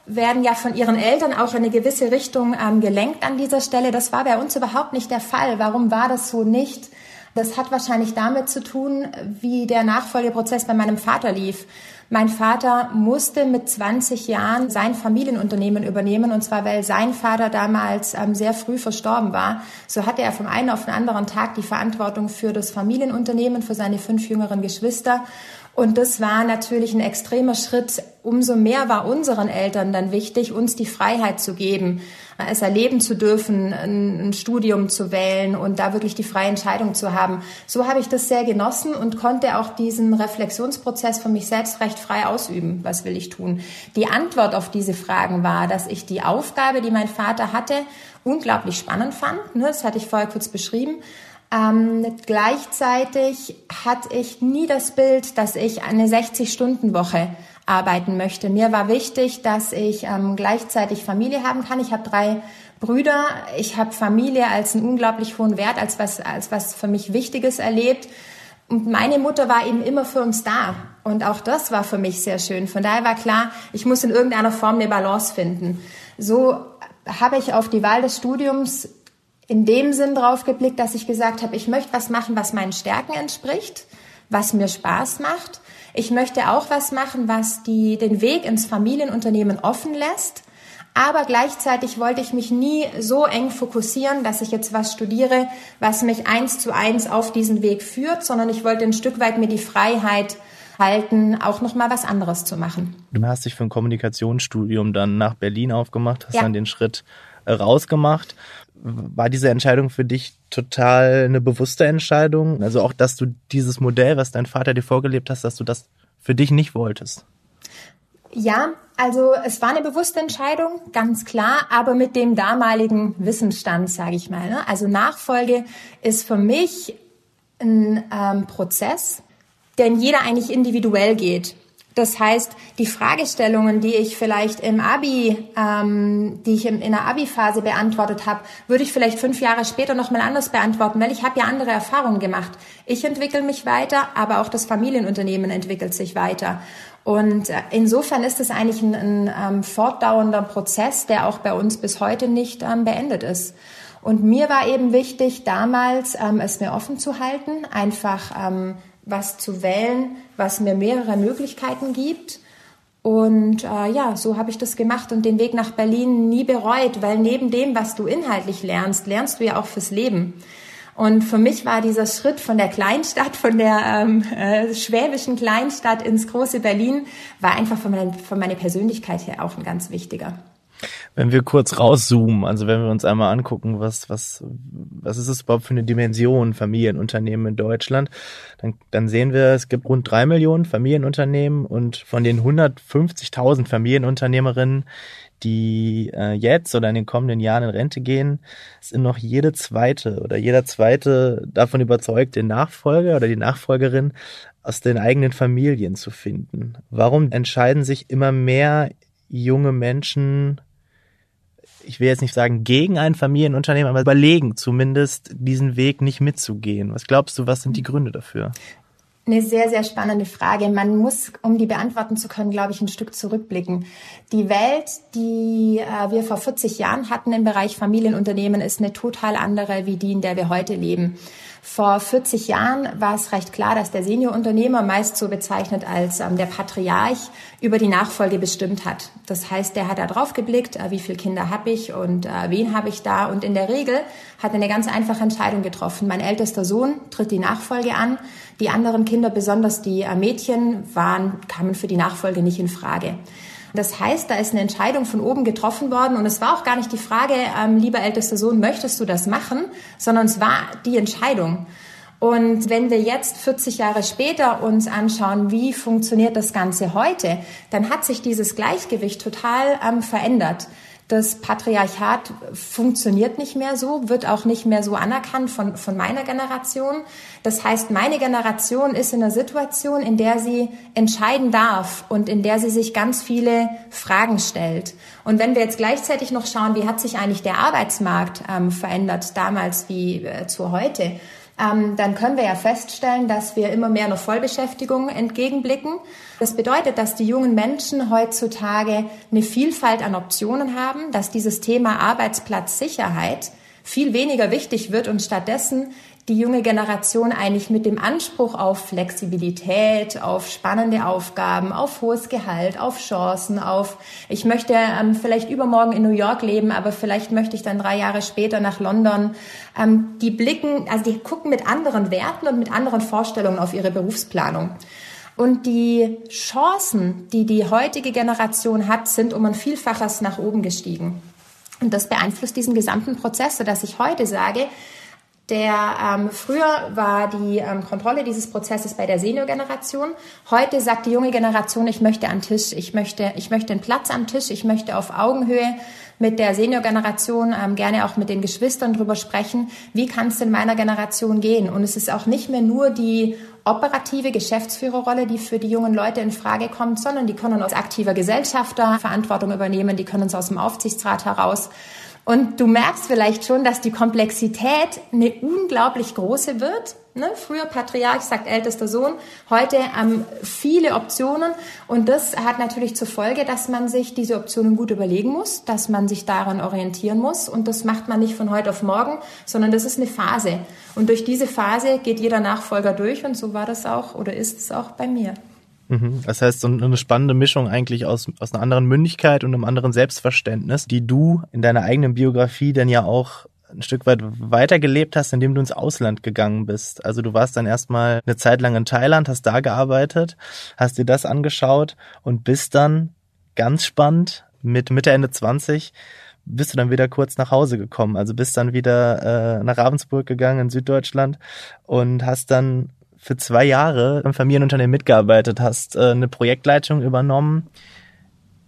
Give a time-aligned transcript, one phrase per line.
[0.08, 3.92] werden ja von ihren Eltern auch in eine gewisse Richtung ähm, gelenkt an dieser Stelle.
[3.92, 5.60] Das war bei uns überhaupt nicht der Fall.
[5.60, 6.90] Warum war das so nicht?
[7.38, 9.06] Das hat wahrscheinlich damit zu tun,
[9.42, 11.68] wie der Nachfolgeprozess bei meinem Vater lief.
[12.10, 18.16] Mein Vater musste mit 20 Jahren sein Familienunternehmen übernehmen, und zwar weil sein Vater damals
[18.16, 19.62] ähm, sehr früh verstorben war.
[19.86, 23.76] So hatte er vom einen auf den anderen Tag die Verantwortung für das Familienunternehmen, für
[23.76, 25.24] seine fünf jüngeren Geschwister.
[25.76, 28.02] Und das war natürlich ein extremer Schritt.
[28.24, 32.02] Umso mehr war unseren Eltern dann wichtig, uns die Freiheit zu geben,
[32.38, 37.14] es erleben zu dürfen, ein Studium zu wählen und da wirklich die freie Entscheidung zu
[37.14, 37.42] haben.
[37.66, 41.98] So habe ich das sehr genossen und konnte auch diesen Reflexionsprozess für mich selbst recht
[41.98, 42.82] frei ausüben.
[42.84, 43.62] Was will ich tun?
[43.96, 47.74] Die Antwort auf diese Fragen war, dass ich die Aufgabe, die mein Vater hatte,
[48.24, 49.56] unglaublich spannend fand.
[49.56, 50.98] Ne, das hatte ich vorher kurz beschrieben
[51.50, 53.56] ähm, gleichzeitig
[53.86, 57.30] hatte ich nie das Bild, dass ich eine 60-Stunden-Woche
[57.68, 58.50] arbeiten möchte.
[58.50, 61.80] Mir war wichtig, dass ich ähm, gleichzeitig Familie haben kann.
[61.80, 62.42] Ich habe drei
[62.80, 63.26] Brüder.
[63.58, 67.60] Ich habe Familie als einen unglaublich hohen Wert, als was, als was für mich Wichtiges
[67.60, 68.08] erlebt.
[68.70, 70.76] Und meine Mutter war eben immer für uns da.
[71.04, 72.68] Und auch das war für mich sehr schön.
[72.68, 75.82] Von daher war klar, ich muss in irgendeiner Form eine Balance finden.
[76.18, 76.66] So
[77.06, 78.90] habe ich auf die Wahl des Studiums
[79.48, 82.74] in dem Sinn drauf geblickt, dass ich gesagt habe, ich möchte was machen, was meinen
[82.74, 83.86] Stärken entspricht,
[84.30, 85.62] was mir Spaß macht.
[85.98, 90.44] Ich möchte auch was machen, was die, den Weg ins Familienunternehmen offen lässt.
[90.94, 95.48] Aber gleichzeitig wollte ich mich nie so eng fokussieren, dass ich jetzt was studiere,
[95.80, 99.40] was mich eins zu eins auf diesen Weg führt, sondern ich wollte ein Stück weit
[99.40, 100.38] mir die Freiheit
[100.78, 102.96] halten, auch noch mal was anderes zu machen.
[103.12, 106.44] Du hast dich für ein Kommunikationsstudium dann nach Berlin aufgemacht, hast ja.
[106.44, 107.04] dann den Schritt
[107.46, 108.36] äh, rausgemacht
[108.84, 112.64] war diese Entscheidung für dich total eine bewusste Entscheidung?
[112.64, 115.90] Also auch, dass du dieses Modell, was dein Vater dir vorgelebt hast, dass du das
[116.20, 117.26] für dich nicht wolltest?
[118.32, 124.16] Ja, also es war eine bewusste Entscheidung, ganz klar, aber mit dem damaligen Wissensstand, sage
[124.16, 124.50] ich mal.
[124.50, 124.68] Ne?
[124.68, 125.66] Also Nachfolge
[126.02, 126.96] ist für mich
[127.60, 129.24] ein ähm, Prozess,
[129.78, 131.56] der in jeder eigentlich individuell geht.
[131.98, 137.06] Das heißt, die Fragestellungen, die ich vielleicht im Abi, ähm, die ich in, in der
[137.06, 141.40] Abi-Phase beantwortet habe, würde ich vielleicht fünf Jahre später nochmal anders beantworten, weil ich habe
[141.40, 142.52] ja andere Erfahrungen gemacht.
[142.86, 146.62] Ich entwickle mich weiter, aber auch das Familienunternehmen entwickelt sich weiter.
[147.04, 151.78] Und äh, insofern ist es eigentlich ein, ein ähm, fortdauernder Prozess, der auch bei uns
[151.78, 153.56] bis heute nicht ähm, beendet ist.
[154.04, 158.76] Und mir war eben wichtig, damals ähm, es mir offen zu halten, einfach ähm,
[159.08, 162.40] was zu wählen, was mir mehrere Möglichkeiten gibt.
[163.02, 167.02] Und äh, ja, so habe ich das gemacht und den Weg nach Berlin nie bereut,
[167.02, 170.34] weil neben dem, was du inhaltlich lernst, lernst du ja auch fürs Leben.
[170.98, 176.02] Und für mich war dieser Schritt von der Kleinstadt, von der ähm, äh, schwäbischen Kleinstadt
[176.02, 177.06] ins große Berlin,
[177.40, 180.40] war einfach von, mein, von meiner Persönlichkeit her auch ein ganz wichtiger.
[181.18, 185.42] Wenn wir kurz rauszoomen, also wenn wir uns einmal angucken, was, was, was ist es
[185.42, 188.12] überhaupt für eine Dimension Familienunternehmen in Deutschland,
[188.60, 194.86] dann, dann sehen wir, es gibt rund drei Millionen Familienunternehmen und von den 150.000 Familienunternehmerinnen,
[195.42, 198.38] die äh, jetzt oder in den kommenden Jahren in Rente gehen,
[198.80, 204.14] sind noch jede zweite oder jeder zweite davon überzeugt, den Nachfolger oder die Nachfolgerin
[204.62, 206.76] aus den eigenen Familien zu finden.
[206.92, 208.92] Warum entscheiden sich immer mehr
[209.30, 210.62] junge Menschen
[211.88, 216.94] ich will jetzt nicht sagen gegen ein Familienunternehmen, aber überlegen zumindest, diesen Weg nicht mitzugehen.
[216.94, 218.52] Was glaubst du, was sind die Gründe dafür?
[219.26, 220.70] Eine sehr, sehr spannende Frage.
[220.70, 223.86] Man muss, um die beantworten zu können, glaube ich, ein Stück zurückblicken.
[224.32, 229.36] Die Welt, die äh, wir vor 40 Jahren hatten im Bereich Familienunternehmen, ist eine total
[229.36, 231.18] andere wie die, in der wir heute leben.
[231.70, 236.38] Vor 40 Jahren war es recht klar, dass der Seniorunternehmer, meist so bezeichnet als ähm,
[236.38, 237.30] der Patriarch,
[237.62, 239.12] über die Nachfolge bestimmt hat.
[239.28, 242.30] Das heißt, der hat da drauf geblickt, äh, wie viele Kinder habe ich und äh,
[242.48, 243.28] wen habe ich da.
[243.28, 244.00] Und in der Regel
[244.42, 246.08] hat er eine ganz einfache Entscheidung getroffen.
[246.08, 248.18] Mein ältester Sohn tritt die Nachfolge an.
[248.60, 253.16] Die anderen Kinder, besonders die äh, Mädchen, waren, kamen für die Nachfolge nicht in Frage.
[253.78, 256.76] Das heißt, da ist eine Entscheidung von oben getroffen worden und es war auch gar
[256.76, 259.66] nicht die Frage, ähm, lieber ältester Sohn, möchtest du das machen,
[259.98, 261.68] sondern es war die Entscheidung.
[262.20, 267.38] Und wenn wir jetzt 40 Jahre später uns anschauen, wie funktioniert das Ganze heute,
[267.70, 270.68] dann hat sich dieses Gleichgewicht total ähm, verändert.
[271.08, 276.24] Das Patriarchat funktioniert nicht mehr so, wird auch nicht mehr so anerkannt von, von meiner
[276.24, 276.98] Generation.
[277.44, 282.44] Das heißt, meine Generation ist in einer Situation, in der sie entscheiden darf und in
[282.44, 284.96] der sie sich ganz viele Fragen stellt.
[285.24, 289.38] Und wenn wir jetzt gleichzeitig noch schauen, wie hat sich eigentlich der Arbeitsmarkt ähm, verändert
[289.38, 291.22] damals wie äh, zu heute,
[291.60, 296.00] ähm, dann können wir ja feststellen, dass wir immer mehr einer Vollbeschäftigung entgegenblicken.
[296.40, 302.00] Das bedeutet, dass die jungen Menschen heutzutage eine Vielfalt an Optionen haben, dass dieses Thema
[302.00, 303.52] Arbeitsplatzsicherheit
[303.84, 305.94] viel weniger wichtig wird und stattdessen
[306.28, 312.78] die junge Generation eigentlich mit dem Anspruch auf Flexibilität, auf spannende Aufgaben, auf hohes Gehalt,
[312.78, 317.56] auf Chancen, auf ich möchte ähm, vielleicht übermorgen in New York leben, aber vielleicht möchte
[317.56, 319.36] ich dann drei Jahre später nach London.
[319.80, 323.92] Ähm, die blicken, also die gucken mit anderen Werten und mit anderen Vorstellungen auf ihre
[323.92, 324.72] Berufsplanung.
[325.38, 331.22] Und die Chancen, die die heutige Generation hat, sind um ein Vielfaches nach oben gestiegen.
[331.80, 334.66] Und das beeinflusst diesen gesamten Prozess, sodass ich heute sage,
[335.50, 340.10] der ähm, früher war die ähm, Kontrolle dieses Prozesses bei der Senior-Generation.
[340.52, 344.10] Heute sagt die junge Generation, ich möchte an Tisch, ich möchte, ich möchte einen Platz
[344.10, 345.76] am Tisch, ich möchte auf Augenhöhe
[346.20, 350.52] mit der Senior-Generation, ähm, gerne auch mit den Geschwistern drüber sprechen, wie kann es in
[350.52, 351.70] meiner Generation gehen?
[351.70, 356.20] Und es ist auch nicht mehr nur die operative Geschäftsführerrolle, die für die jungen Leute
[356.20, 360.48] in Frage kommt, sondern die können als aktiver Gesellschafter Verantwortung übernehmen, die können es aus
[360.48, 361.70] dem Aufsichtsrat heraus
[362.28, 366.98] und du merkst vielleicht schon, dass die Komplexität eine unglaublich große wird.
[367.14, 367.32] Ne?
[367.36, 369.14] Früher Patriarch sagt ältester Sohn,
[369.50, 371.54] heute ähm, viele Optionen.
[371.88, 375.88] Und das hat natürlich zur Folge, dass man sich diese Optionen gut überlegen muss, dass
[375.88, 377.48] man sich daran orientieren muss.
[377.48, 380.60] Und das macht man nicht von heute auf morgen, sondern das ist eine Phase.
[380.96, 383.24] Und durch diese Phase geht jeder Nachfolger durch.
[383.24, 385.34] Und so war das auch oder ist es auch bei mir.
[385.88, 386.22] Mhm.
[386.26, 389.94] Das heißt, so eine spannende Mischung eigentlich aus, aus einer anderen Mündigkeit und einem anderen
[389.94, 395.34] Selbstverständnis, die du in deiner eigenen Biografie dann ja auch ein Stück weit weitergelebt hast,
[395.34, 397.04] indem du ins Ausland gegangen bist.
[397.06, 400.38] Also du warst dann erstmal eine Zeit lang in Thailand, hast da gearbeitet,
[400.78, 403.14] hast dir das angeschaut und bist dann
[403.56, 405.94] ganz spannend mit Mitte, Ende 20
[406.50, 408.16] bist du dann wieder kurz nach Hause gekommen.
[408.16, 411.38] Also bist dann wieder äh, nach Ravensburg gegangen in Süddeutschland
[411.84, 417.68] und hast dann für zwei Jahre im Familienunternehmen mitgearbeitet hast, äh, eine Projektleitung übernommen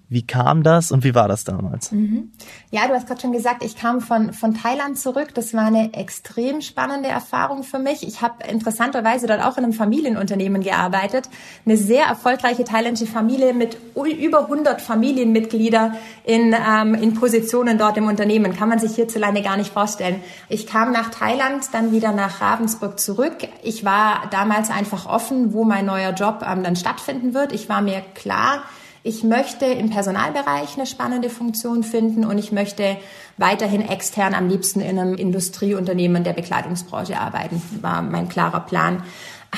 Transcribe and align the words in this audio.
wie 0.09 0.25
kam 0.25 0.63
das 0.63 0.91
und 0.91 1.03
wie 1.03 1.13
war 1.13 1.27
das 1.27 1.43
damals? 1.43 1.91
Mhm. 1.91 2.31
Ja, 2.71 2.87
du 2.87 2.95
hast 2.95 3.05
gerade 3.05 3.21
schon 3.21 3.31
gesagt, 3.31 3.63
ich 3.63 3.75
kam 3.75 4.01
von, 4.01 4.33
von 4.33 4.55
Thailand 4.55 4.97
zurück. 4.97 5.35
Das 5.35 5.53
war 5.53 5.67
eine 5.67 5.93
extrem 5.93 6.61
spannende 6.61 7.09
Erfahrung 7.09 7.61
für 7.61 7.77
mich. 7.77 8.01
Ich 8.01 8.23
habe 8.23 8.43
interessanterweise 8.49 9.27
dort 9.27 9.43
auch 9.43 9.57
in 9.59 9.65
einem 9.65 9.73
Familienunternehmen 9.73 10.63
gearbeitet. 10.63 11.29
Eine 11.63 11.77
sehr 11.77 12.05
erfolgreiche 12.05 12.63
thailändische 12.63 13.05
Familie 13.05 13.53
mit 13.53 13.77
über 13.95 14.45
100 14.45 14.81
Familienmitglieder 14.81 15.93
in, 16.23 16.55
ähm, 16.55 16.95
in 16.95 17.13
Positionen 17.13 17.77
dort 17.77 17.95
im 17.97 18.07
Unternehmen. 18.07 18.55
Kann 18.55 18.69
man 18.69 18.79
sich 18.79 18.95
hierzulande 18.95 19.43
gar 19.43 19.57
nicht 19.57 19.71
vorstellen. 19.71 20.23
Ich 20.47 20.65
kam 20.65 20.91
nach 20.91 21.11
Thailand, 21.11 21.65
dann 21.71 21.91
wieder 21.91 22.13
nach 22.13 22.41
Ravensburg 22.41 22.99
zurück. 22.99 23.37
Ich 23.61 23.85
war 23.85 24.23
damals 24.31 24.71
einfach 24.71 25.05
offen, 25.05 25.53
wo 25.53 25.65
mein 25.65 25.85
neuer 25.85 26.13
Job 26.13 26.43
ähm, 26.43 26.63
dann 26.63 26.75
stattfinden 26.75 27.35
wird. 27.35 27.51
Ich 27.51 27.69
war 27.69 27.81
mir 27.81 28.01
klar, 28.15 28.63
ich 29.03 29.23
möchte 29.23 29.65
im 29.65 29.89
Personalbereich 29.89 30.75
eine 30.75 30.85
spannende 30.85 31.29
Funktion 31.29 31.83
finden 31.83 32.25
und 32.25 32.37
ich 32.37 32.51
möchte 32.51 32.97
weiterhin 33.37 33.87
extern 33.87 34.33
am 34.33 34.49
liebsten 34.49 34.81
in 34.81 34.99
einem 34.99 35.15
Industrieunternehmen 35.15 36.23
der 36.23 36.33
Bekleidungsbranche 36.33 37.17
arbeiten, 37.17 37.61
war 37.81 38.01
mein 38.01 38.27
klarer 38.27 38.59
Plan. 38.59 39.03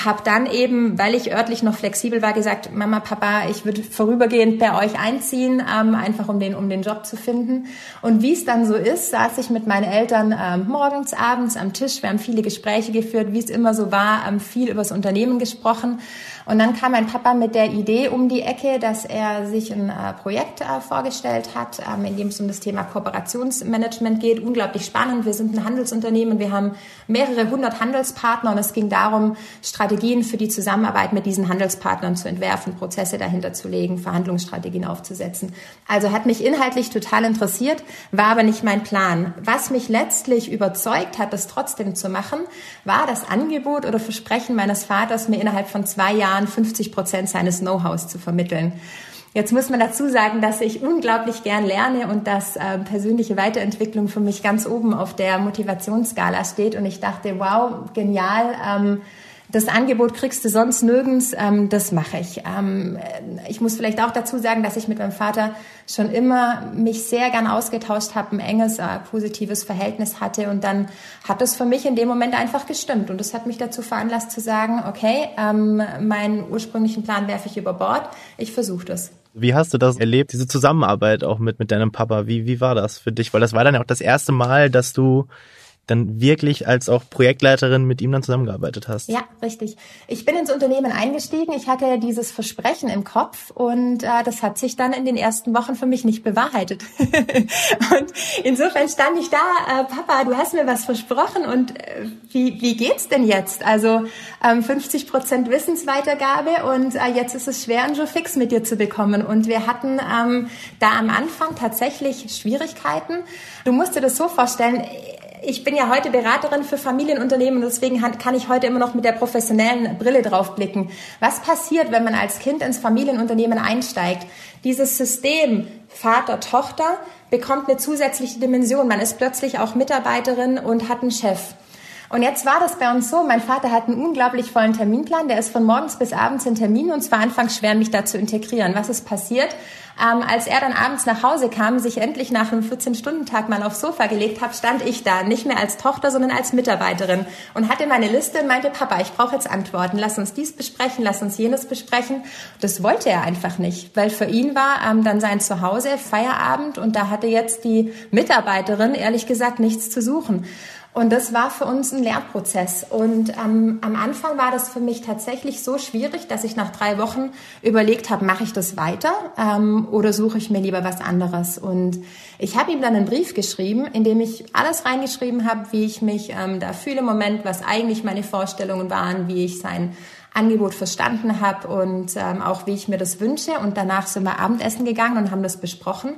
Hab 0.05 0.24
dann 0.24 0.45
eben, 0.45 0.98
weil 0.98 1.15
ich 1.15 1.33
örtlich 1.33 1.63
noch 1.63 1.75
flexibel 1.75 2.21
war, 2.21 2.31
gesagt, 2.31 2.74
Mama, 2.74 3.01
Papa, 3.01 3.50
ich 3.50 3.65
würde 3.65 3.83
vorübergehend 3.83 4.57
bei 4.57 4.74
euch 4.86 4.98
einziehen, 4.98 5.60
ähm, 5.60 5.95
einfach 5.95 6.29
um 6.29 6.39
den, 6.39 6.55
um 6.55 6.69
den 6.69 6.81
Job 6.81 7.05
zu 7.05 7.17
finden. 7.17 7.65
Und 8.01 8.21
wie 8.21 8.31
es 8.31 8.45
dann 8.45 8.65
so 8.65 8.75
ist, 8.75 9.10
saß 9.12 9.38
ich 9.39 9.50
mit 9.50 9.67
meinen 9.67 9.83
Eltern 9.83 10.33
ähm, 10.39 10.69
morgens, 10.69 11.13
abends 11.13 11.57
am 11.57 11.74
Tisch. 11.74 12.01
Wir 12.01 12.10
haben 12.10 12.19
viele 12.19 12.41
Gespräche 12.41 12.93
geführt, 12.93 13.33
wie 13.33 13.39
es 13.39 13.50
immer 13.50 13.74
so 13.74 13.91
war, 13.91 14.25
ähm, 14.29 14.39
viel 14.39 14.69
über 14.69 14.81
das 14.81 14.93
Unternehmen 14.93 15.39
gesprochen. 15.39 16.00
Und 16.45 16.60
dann 16.60 16.75
kam 16.75 16.93
mein 16.93 17.07
Papa 17.07 17.33
mit 17.33 17.55
der 17.55 17.71
Idee 17.71 18.10
um 18.10 18.29
die 18.29 18.41
Ecke, 18.41 18.79
dass 18.79 19.05
er 19.05 19.48
sich 19.48 19.71
ein 19.71 19.89
äh, 19.89 20.13
Projekt 20.21 20.62
äh, 20.62 20.81
vorgestellt 20.81 21.50
hat, 21.55 21.79
ähm, 21.79 22.05
in 22.05 22.17
dem 22.17 22.27
es 22.27 22.39
um 22.39 22.48
das 22.48 22.60
Thema 22.60 22.83
Kooperationsmanagement 22.83 24.19
geht. 24.19 24.39
Unglaublich 24.41 24.86
spannend. 24.86 25.25
Wir 25.25 25.33
sind 25.33 25.55
ein 25.55 25.63
Handelsunternehmen. 25.63 26.39
Wir 26.39 26.51
haben 26.51 26.71
mehrere 27.07 27.50
hundert 27.50 27.79
Handelspartner 27.79 28.51
und 28.51 28.57
es 28.57 28.74
ging 28.74 28.89
darum, 28.89 29.36
Strategien 29.63 30.24
für 30.24 30.38
die 30.38 30.50
Zusammenarbeit 30.50 31.13
mit 31.13 31.25
diesen 31.25 31.48
Handelspartnern 31.48 32.15
zu 32.15 32.27
entwerfen, 32.27 32.75
Prozesse 32.75 33.17
dahinter 33.17 33.53
zu 33.53 33.67
legen, 33.67 34.00
Verhandlungsstrategien 34.00 34.86
aufzusetzen. 34.86 35.53
Also 35.88 36.12
hat 36.12 36.25
mich 36.25 36.43
inhaltlich 36.43 36.89
total 36.89 37.25
interessiert, 37.25 37.83
war 38.12 38.25
aber 38.25 38.43
nicht 38.43 38.63
mein 38.63 38.83
Plan. 38.83 39.33
Was 39.43 39.69
mich 39.69 39.89
letztlich 39.89 40.51
überzeugt 40.51 41.19
hat, 41.19 41.33
das 41.33 41.48
trotzdem 41.48 41.95
zu 41.95 42.10
machen, 42.10 42.39
war 42.83 43.05
das 43.05 43.29
Angebot 43.29 43.86
oder 43.86 44.00
Versprechen 44.00 44.55
meines 44.55 44.83
Vaters, 44.83 45.27
mir 45.27 45.39
innerhalb 45.39 45.67
von 45.67 45.86
zwei 45.86 46.13
Jahren 46.13 46.30
Jahren 46.31 46.47
50 46.47 46.91
Prozent 46.91 47.29
seines 47.29 47.59
Know-hows 47.59 48.07
zu 48.07 48.17
vermitteln. 48.19 48.73
Jetzt 49.33 49.53
muss 49.53 49.69
man 49.69 49.79
dazu 49.79 50.09
sagen, 50.09 50.41
dass 50.41 50.59
ich 50.59 50.81
unglaublich 50.81 51.43
gern 51.43 51.65
lerne 51.65 52.07
und 52.07 52.27
dass 52.27 52.57
äh, 52.57 52.79
persönliche 52.79 53.38
Weiterentwicklung 53.38 54.09
für 54.09 54.19
mich 54.19 54.43
ganz 54.43 54.67
oben 54.67 54.93
auf 54.93 55.15
der 55.15 55.39
Motivationsskala 55.39 56.43
steht. 56.43 56.75
Und 56.75 56.85
ich 56.85 57.00
dachte, 57.00 57.39
wow, 57.39 57.93
genial. 57.93 58.53
Ähm, 58.65 59.01
das 59.51 59.67
Angebot 59.67 60.13
kriegst 60.13 60.46
du 60.46 60.50
sonst 60.50 60.81
nirgends, 60.81 61.34
ähm, 61.38 61.70
das 61.70 61.91
mache 61.91 62.17
ich. 62.20 62.43
Ähm, 62.46 62.98
ich 63.50 63.62
muss 63.62 63.75
vielleicht 63.75 64.01
auch 64.01 64.12
dazu 64.12 64.38
sagen, 64.38 64.63
dass 64.63 64.77
ich 64.77 64.88
mit 64.88 65.00
meinem 65.00 65.12
Vater 65.12 65.55
schon 65.88 66.10
immer 66.10 66.72
mich 66.74 67.03
sehr 67.03 67.29
gern 67.29 67.48
ausgetauscht 67.48 68.15
habe, 68.15 68.36
ein 68.36 68.39
enges, 68.39 68.79
äh, 68.79 68.86
positives 69.10 69.63
Verhältnis 69.63 70.22
hatte 70.22 70.50
und 70.50 70.63
dann 70.63 70.88
hat 71.27 71.41
es 71.41 71.55
für 71.55 71.65
mich 71.65 71.86
in 71.86 71.96
dem 71.96 72.08
Moment 72.08 72.34
einfach 72.34 72.65
gestimmt 72.65 73.10
und 73.10 73.20
das 73.20 73.34
hat 73.34 73.46
mich 73.46 73.58
dazu 73.58 73.81
veranlasst 73.81 74.31
zu 74.31 74.41
sagen, 74.41 74.84
okay, 74.88 75.29
ähm, 75.38 75.81
meinen 76.01 76.50
ursprünglichen 76.50 77.03
Plan 77.03 77.27
werfe 77.27 77.50
ich 77.50 77.58
über 77.58 77.74
Bord, 77.74 78.10
ich 78.38 78.51
versuche 78.51 78.86
das. 78.86 79.12
Wie 79.34 79.53
hast 79.53 79.74
du 79.74 79.77
das 79.77 79.98
erlebt, 79.98 80.34
diese 80.34 80.46
Zusammenarbeit 80.46 81.24
auch 81.24 81.39
mit, 81.39 81.58
mit 81.58 81.72
deinem 81.72 81.91
Papa? 81.91 82.27
Wie, 82.27 82.46
wie 82.46 82.60
war 82.60 82.75
das 82.75 82.98
für 82.98 83.13
dich? 83.13 83.34
Weil 83.34 83.39
das 83.39 83.53
war 83.53 83.63
dann 83.63 83.75
ja 83.75 83.81
auch 83.81 83.86
das 83.86 84.01
erste 84.01 84.34
Mal, 84.34 84.70
dass 84.70 84.91
du 84.91 85.27
dann 85.91 86.21
wirklich 86.21 86.67
als 86.67 86.89
auch 86.89 87.03
Projektleiterin 87.10 87.86
mit 87.86 88.01
ihm 88.01 88.12
dann 88.12 88.24
zusammengearbeitet 88.24 88.88
hast. 88.88 89.10
Ja, 89.10 89.24
richtig. 89.41 89.75
Ich 90.07 90.25
bin 90.25 90.36
ins 90.36 90.51
Unternehmen 90.51 90.91
eingestiegen. 90.91 91.53
Ich 91.53 91.67
hatte 91.67 92.00
dieses 92.00 92.31
Versprechen 92.31 92.89
im 92.89 93.03
Kopf 93.03 93.51
und 93.51 94.03
äh, 94.03 94.24
das 94.24 94.41
hat 94.41 94.57
sich 94.57 94.75
dann 94.75 94.93
in 94.93 95.05
den 95.05 95.17
ersten 95.17 95.53
Wochen 95.53 95.75
für 95.75 95.86
mich 95.86 96.05
nicht 96.05 96.24
bewahrheitet. 96.24 96.83
und 97.00 98.13
insofern 98.43 98.88
stand 98.88 99.19
ich 99.19 99.29
da, 99.29 99.38
äh, 99.38 99.83
Papa, 99.83 100.24
du 100.24 100.36
hast 100.36 100.53
mir 100.53 100.65
was 100.65 100.86
versprochen 100.86 101.45
und 101.45 101.77
äh, 101.77 102.07
wie, 102.31 102.62
wie 102.62 102.77
geht's 102.77 103.10
denn 103.10 103.25
jetzt? 103.25 103.65
Also 103.65 104.05
ähm, 104.43 104.63
50 104.63 105.07
Prozent 105.07 105.50
Wissensweitergabe 105.50 106.65
und 106.74 106.95
äh, 106.95 107.07
jetzt 107.13 107.36
ist 107.36 107.48
es 107.48 107.65
schwer, 107.65 107.83
einen 107.83 107.95
Joe 107.95 108.07
Fix 108.07 108.36
mit 108.38 108.51
dir 108.51 108.63
zu 108.63 108.77
bekommen. 108.77 109.25
Und 109.25 109.48
wir 109.48 109.67
hatten 109.67 110.00
ähm, 110.00 110.48
da 110.79 110.98
am 110.98 111.10
Anfang 111.10 111.55
tatsächlich 111.55 112.33
Schwierigkeiten. 112.33 113.24
Du 113.65 113.74
musst 113.74 113.95
dir 113.95 114.01
das 114.01 114.15
so 114.15 114.29
vorstellen, 114.29 114.83
ich 115.43 115.63
bin 115.63 115.75
ja 115.75 115.89
heute 115.89 116.12
Beraterin 116.12 116.63
für 116.63 116.77
Familienunternehmen 116.77 117.63
und 117.63 117.69
deswegen 117.69 118.01
kann 118.19 118.36
ich 118.36 118.48
heute 118.48 118.67
immer 118.67 118.79
noch 118.79 118.93
mit 118.93 119.05
der 119.05 119.13
professionellen 119.13 119.98
Brille 119.98 120.21
drauf 120.21 120.55
blicken. 120.55 120.91
Was 121.19 121.41
passiert, 121.41 121.91
wenn 121.91 122.03
man 122.03 122.13
als 122.13 122.39
Kind 122.39 122.62
ins 122.62 122.77
Familienunternehmen 122.77 123.57
einsteigt? 123.57 124.27
Dieses 124.63 124.98
System 124.98 125.67
Vater, 125.88 126.39
Tochter 126.39 127.00
bekommt 127.29 127.67
eine 127.67 127.77
zusätzliche 127.77 128.39
Dimension. 128.39 128.88
Man 128.88 129.00
ist 129.00 129.17
plötzlich 129.17 129.60
auch 129.60 129.75
Mitarbeiterin 129.75 130.57
und 130.57 130.89
hat 130.89 131.01
einen 131.01 131.12
Chef. 131.12 131.55
Und 132.10 132.24
jetzt 132.24 132.45
war 132.45 132.60
das 132.60 132.77
bei 132.77 132.91
uns 132.91 133.10
so, 133.10 133.24
mein 133.24 133.41
Vater 133.41 133.71
hat 133.71 133.88
einen 133.88 134.03
unglaublich 134.03 134.51
vollen 134.51 134.74
Terminplan, 134.74 135.29
der 135.29 135.39
ist 135.39 135.50
von 135.50 135.63
morgens 135.63 135.95
bis 135.95 136.12
abends 136.12 136.45
in 136.45 136.55
Terminen 136.55 136.91
und 136.91 137.00
es 137.00 137.10
war 137.10 137.19
anfangs 137.19 137.55
schwer, 137.55 137.74
mich 137.74 137.89
da 137.89 138.03
zu 138.03 138.17
integrieren. 138.17 138.75
Was 138.75 138.89
ist 138.89 139.05
passiert? 139.05 139.55
Ähm, 140.00 140.24
als 140.27 140.48
er 140.48 140.60
dann 140.60 140.74
abends 140.74 141.05
nach 141.05 141.24
Hause 141.24 141.50
kam, 141.50 141.79
sich 141.79 141.98
endlich 141.98 142.31
nach 142.31 142.51
einem 142.51 142.62
14-Stunden-Tag 142.62 143.50
mal 143.50 143.63
aufs 143.63 143.81
Sofa 143.81 144.07
gelegt 144.07 144.41
hat, 144.41 144.55
stand 144.55 144.86
ich 144.86 145.03
da, 145.03 145.24
nicht 145.24 145.45
mehr 145.45 145.57
als 145.57 145.77
Tochter, 145.77 146.12
sondern 146.12 146.31
als 146.31 146.53
Mitarbeiterin 146.53 147.25
und 147.53 147.69
hatte 147.69 147.88
meine 147.88 148.07
Liste 148.07 148.39
und 148.39 148.48
meinte, 148.48 148.69
Papa, 148.69 149.01
ich 149.01 149.12
brauche 149.13 149.36
jetzt 149.36 149.50
Antworten, 149.50 149.98
lass 149.98 150.17
uns 150.17 150.33
dies 150.33 150.53
besprechen, 150.53 151.03
lass 151.03 151.21
uns 151.21 151.38
jenes 151.38 151.65
besprechen. 151.65 152.24
Das 152.60 152.83
wollte 152.83 153.10
er 153.10 153.21
einfach 153.24 153.57
nicht, 153.57 153.95
weil 153.95 154.10
für 154.10 154.25
ihn 154.25 154.55
war 154.55 154.79
ähm, 154.89 155.03
dann 155.03 155.19
sein 155.19 155.39
Zuhause 155.39 155.98
Feierabend 155.98 156.77
und 156.77 156.95
da 156.95 157.10
hatte 157.10 157.27
jetzt 157.27 157.63
die 157.63 157.93
Mitarbeiterin 158.12 158.95
ehrlich 158.95 159.27
gesagt 159.27 159.60
nichts 159.60 159.89
zu 159.89 160.01
suchen. 160.01 160.45
Und 160.93 161.10
das 161.10 161.33
war 161.33 161.50
für 161.50 161.63
uns 161.65 161.93
ein 161.93 162.03
Lernprozess. 162.03 162.86
Und 162.89 163.29
ähm, 163.29 163.79
am 163.81 163.95
Anfang 163.95 164.38
war 164.38 164.51
das 164.51 164.69
für 164.69 164.81
mich 164.81 165.01
tatsächlich 165.01 165.63
so 165.63 165.77
schwierig, 165.77 166.27
dass 166.27 166.43
ich 166.43 166.57
nach 166.57 166.71
drei 166.71 166.98
Wochen 166.98 167.31
überlegt 167.62 168.10
habe, 168.10 168.25
mache 168.25 168.43
ich 168.43 168.51
das 168.51 168.75
weiter 168.75 169.13
ähm, 169.38 169.88
oder 169.89 170.12
suche 170.12 170.38
ich 170.38 170.50
mir 170.50 170.60
lieber 170.60 170.83
was 170.83 171.00
anderes. 171.00 171.57
Und 171.57 172.03
ich 172.39 172.57
habe 172.57 172.74
ihm 172.74 172.81
dann 172.81 172.95
einen 172.95 173.05
Brief 173.05 173.33
geschrieben, 173.33 173.86
in 173.86 174.03
dem 174.03 174.19
ich 174.19 174.53
alles 174.53 174.83
reingeschrieben 174.86 175.50
habe, 175.50 175.71
wie 175.71 175.86
ich 175.86 176.01
mich 176.01 176.31
ähm, 176.31 176.60
da 176.60 176.74
fühle 176.74 177.00
im 177.00 177.05
Moment, 177.05 177.45
was 177.45 177.63
eigentlich 177.63 178.03
meine 178.03 178.24
Vorstellungen 178.24 178.89
waren, 178.89 179.29
wie 179.29 179.45
ich 179.45 179.60
sein 179.60 179.95
Angebot 180.33 180.74
verstanden 180.74 181.39
habe 181.39 181.67
und 181.69 182.15
ähm, 182.17 182.41
auch 182.41 182.65
wie 182.67 182.74
ich 182.74 182.89
mir 182.89 182.98
das 182.98 183.21
wünsche. 183.21 183.60
Und 183.60 183.77
danach 183.77 184.07
sind 184.07 184.24
wir 184.24 184.39
Abendessen 184.39 184.83
gegangen 184.83 185.17
und 185.17 185.31
haben 185.31 185.43
das 185.43 185.55
besprochen. 185.55 186.15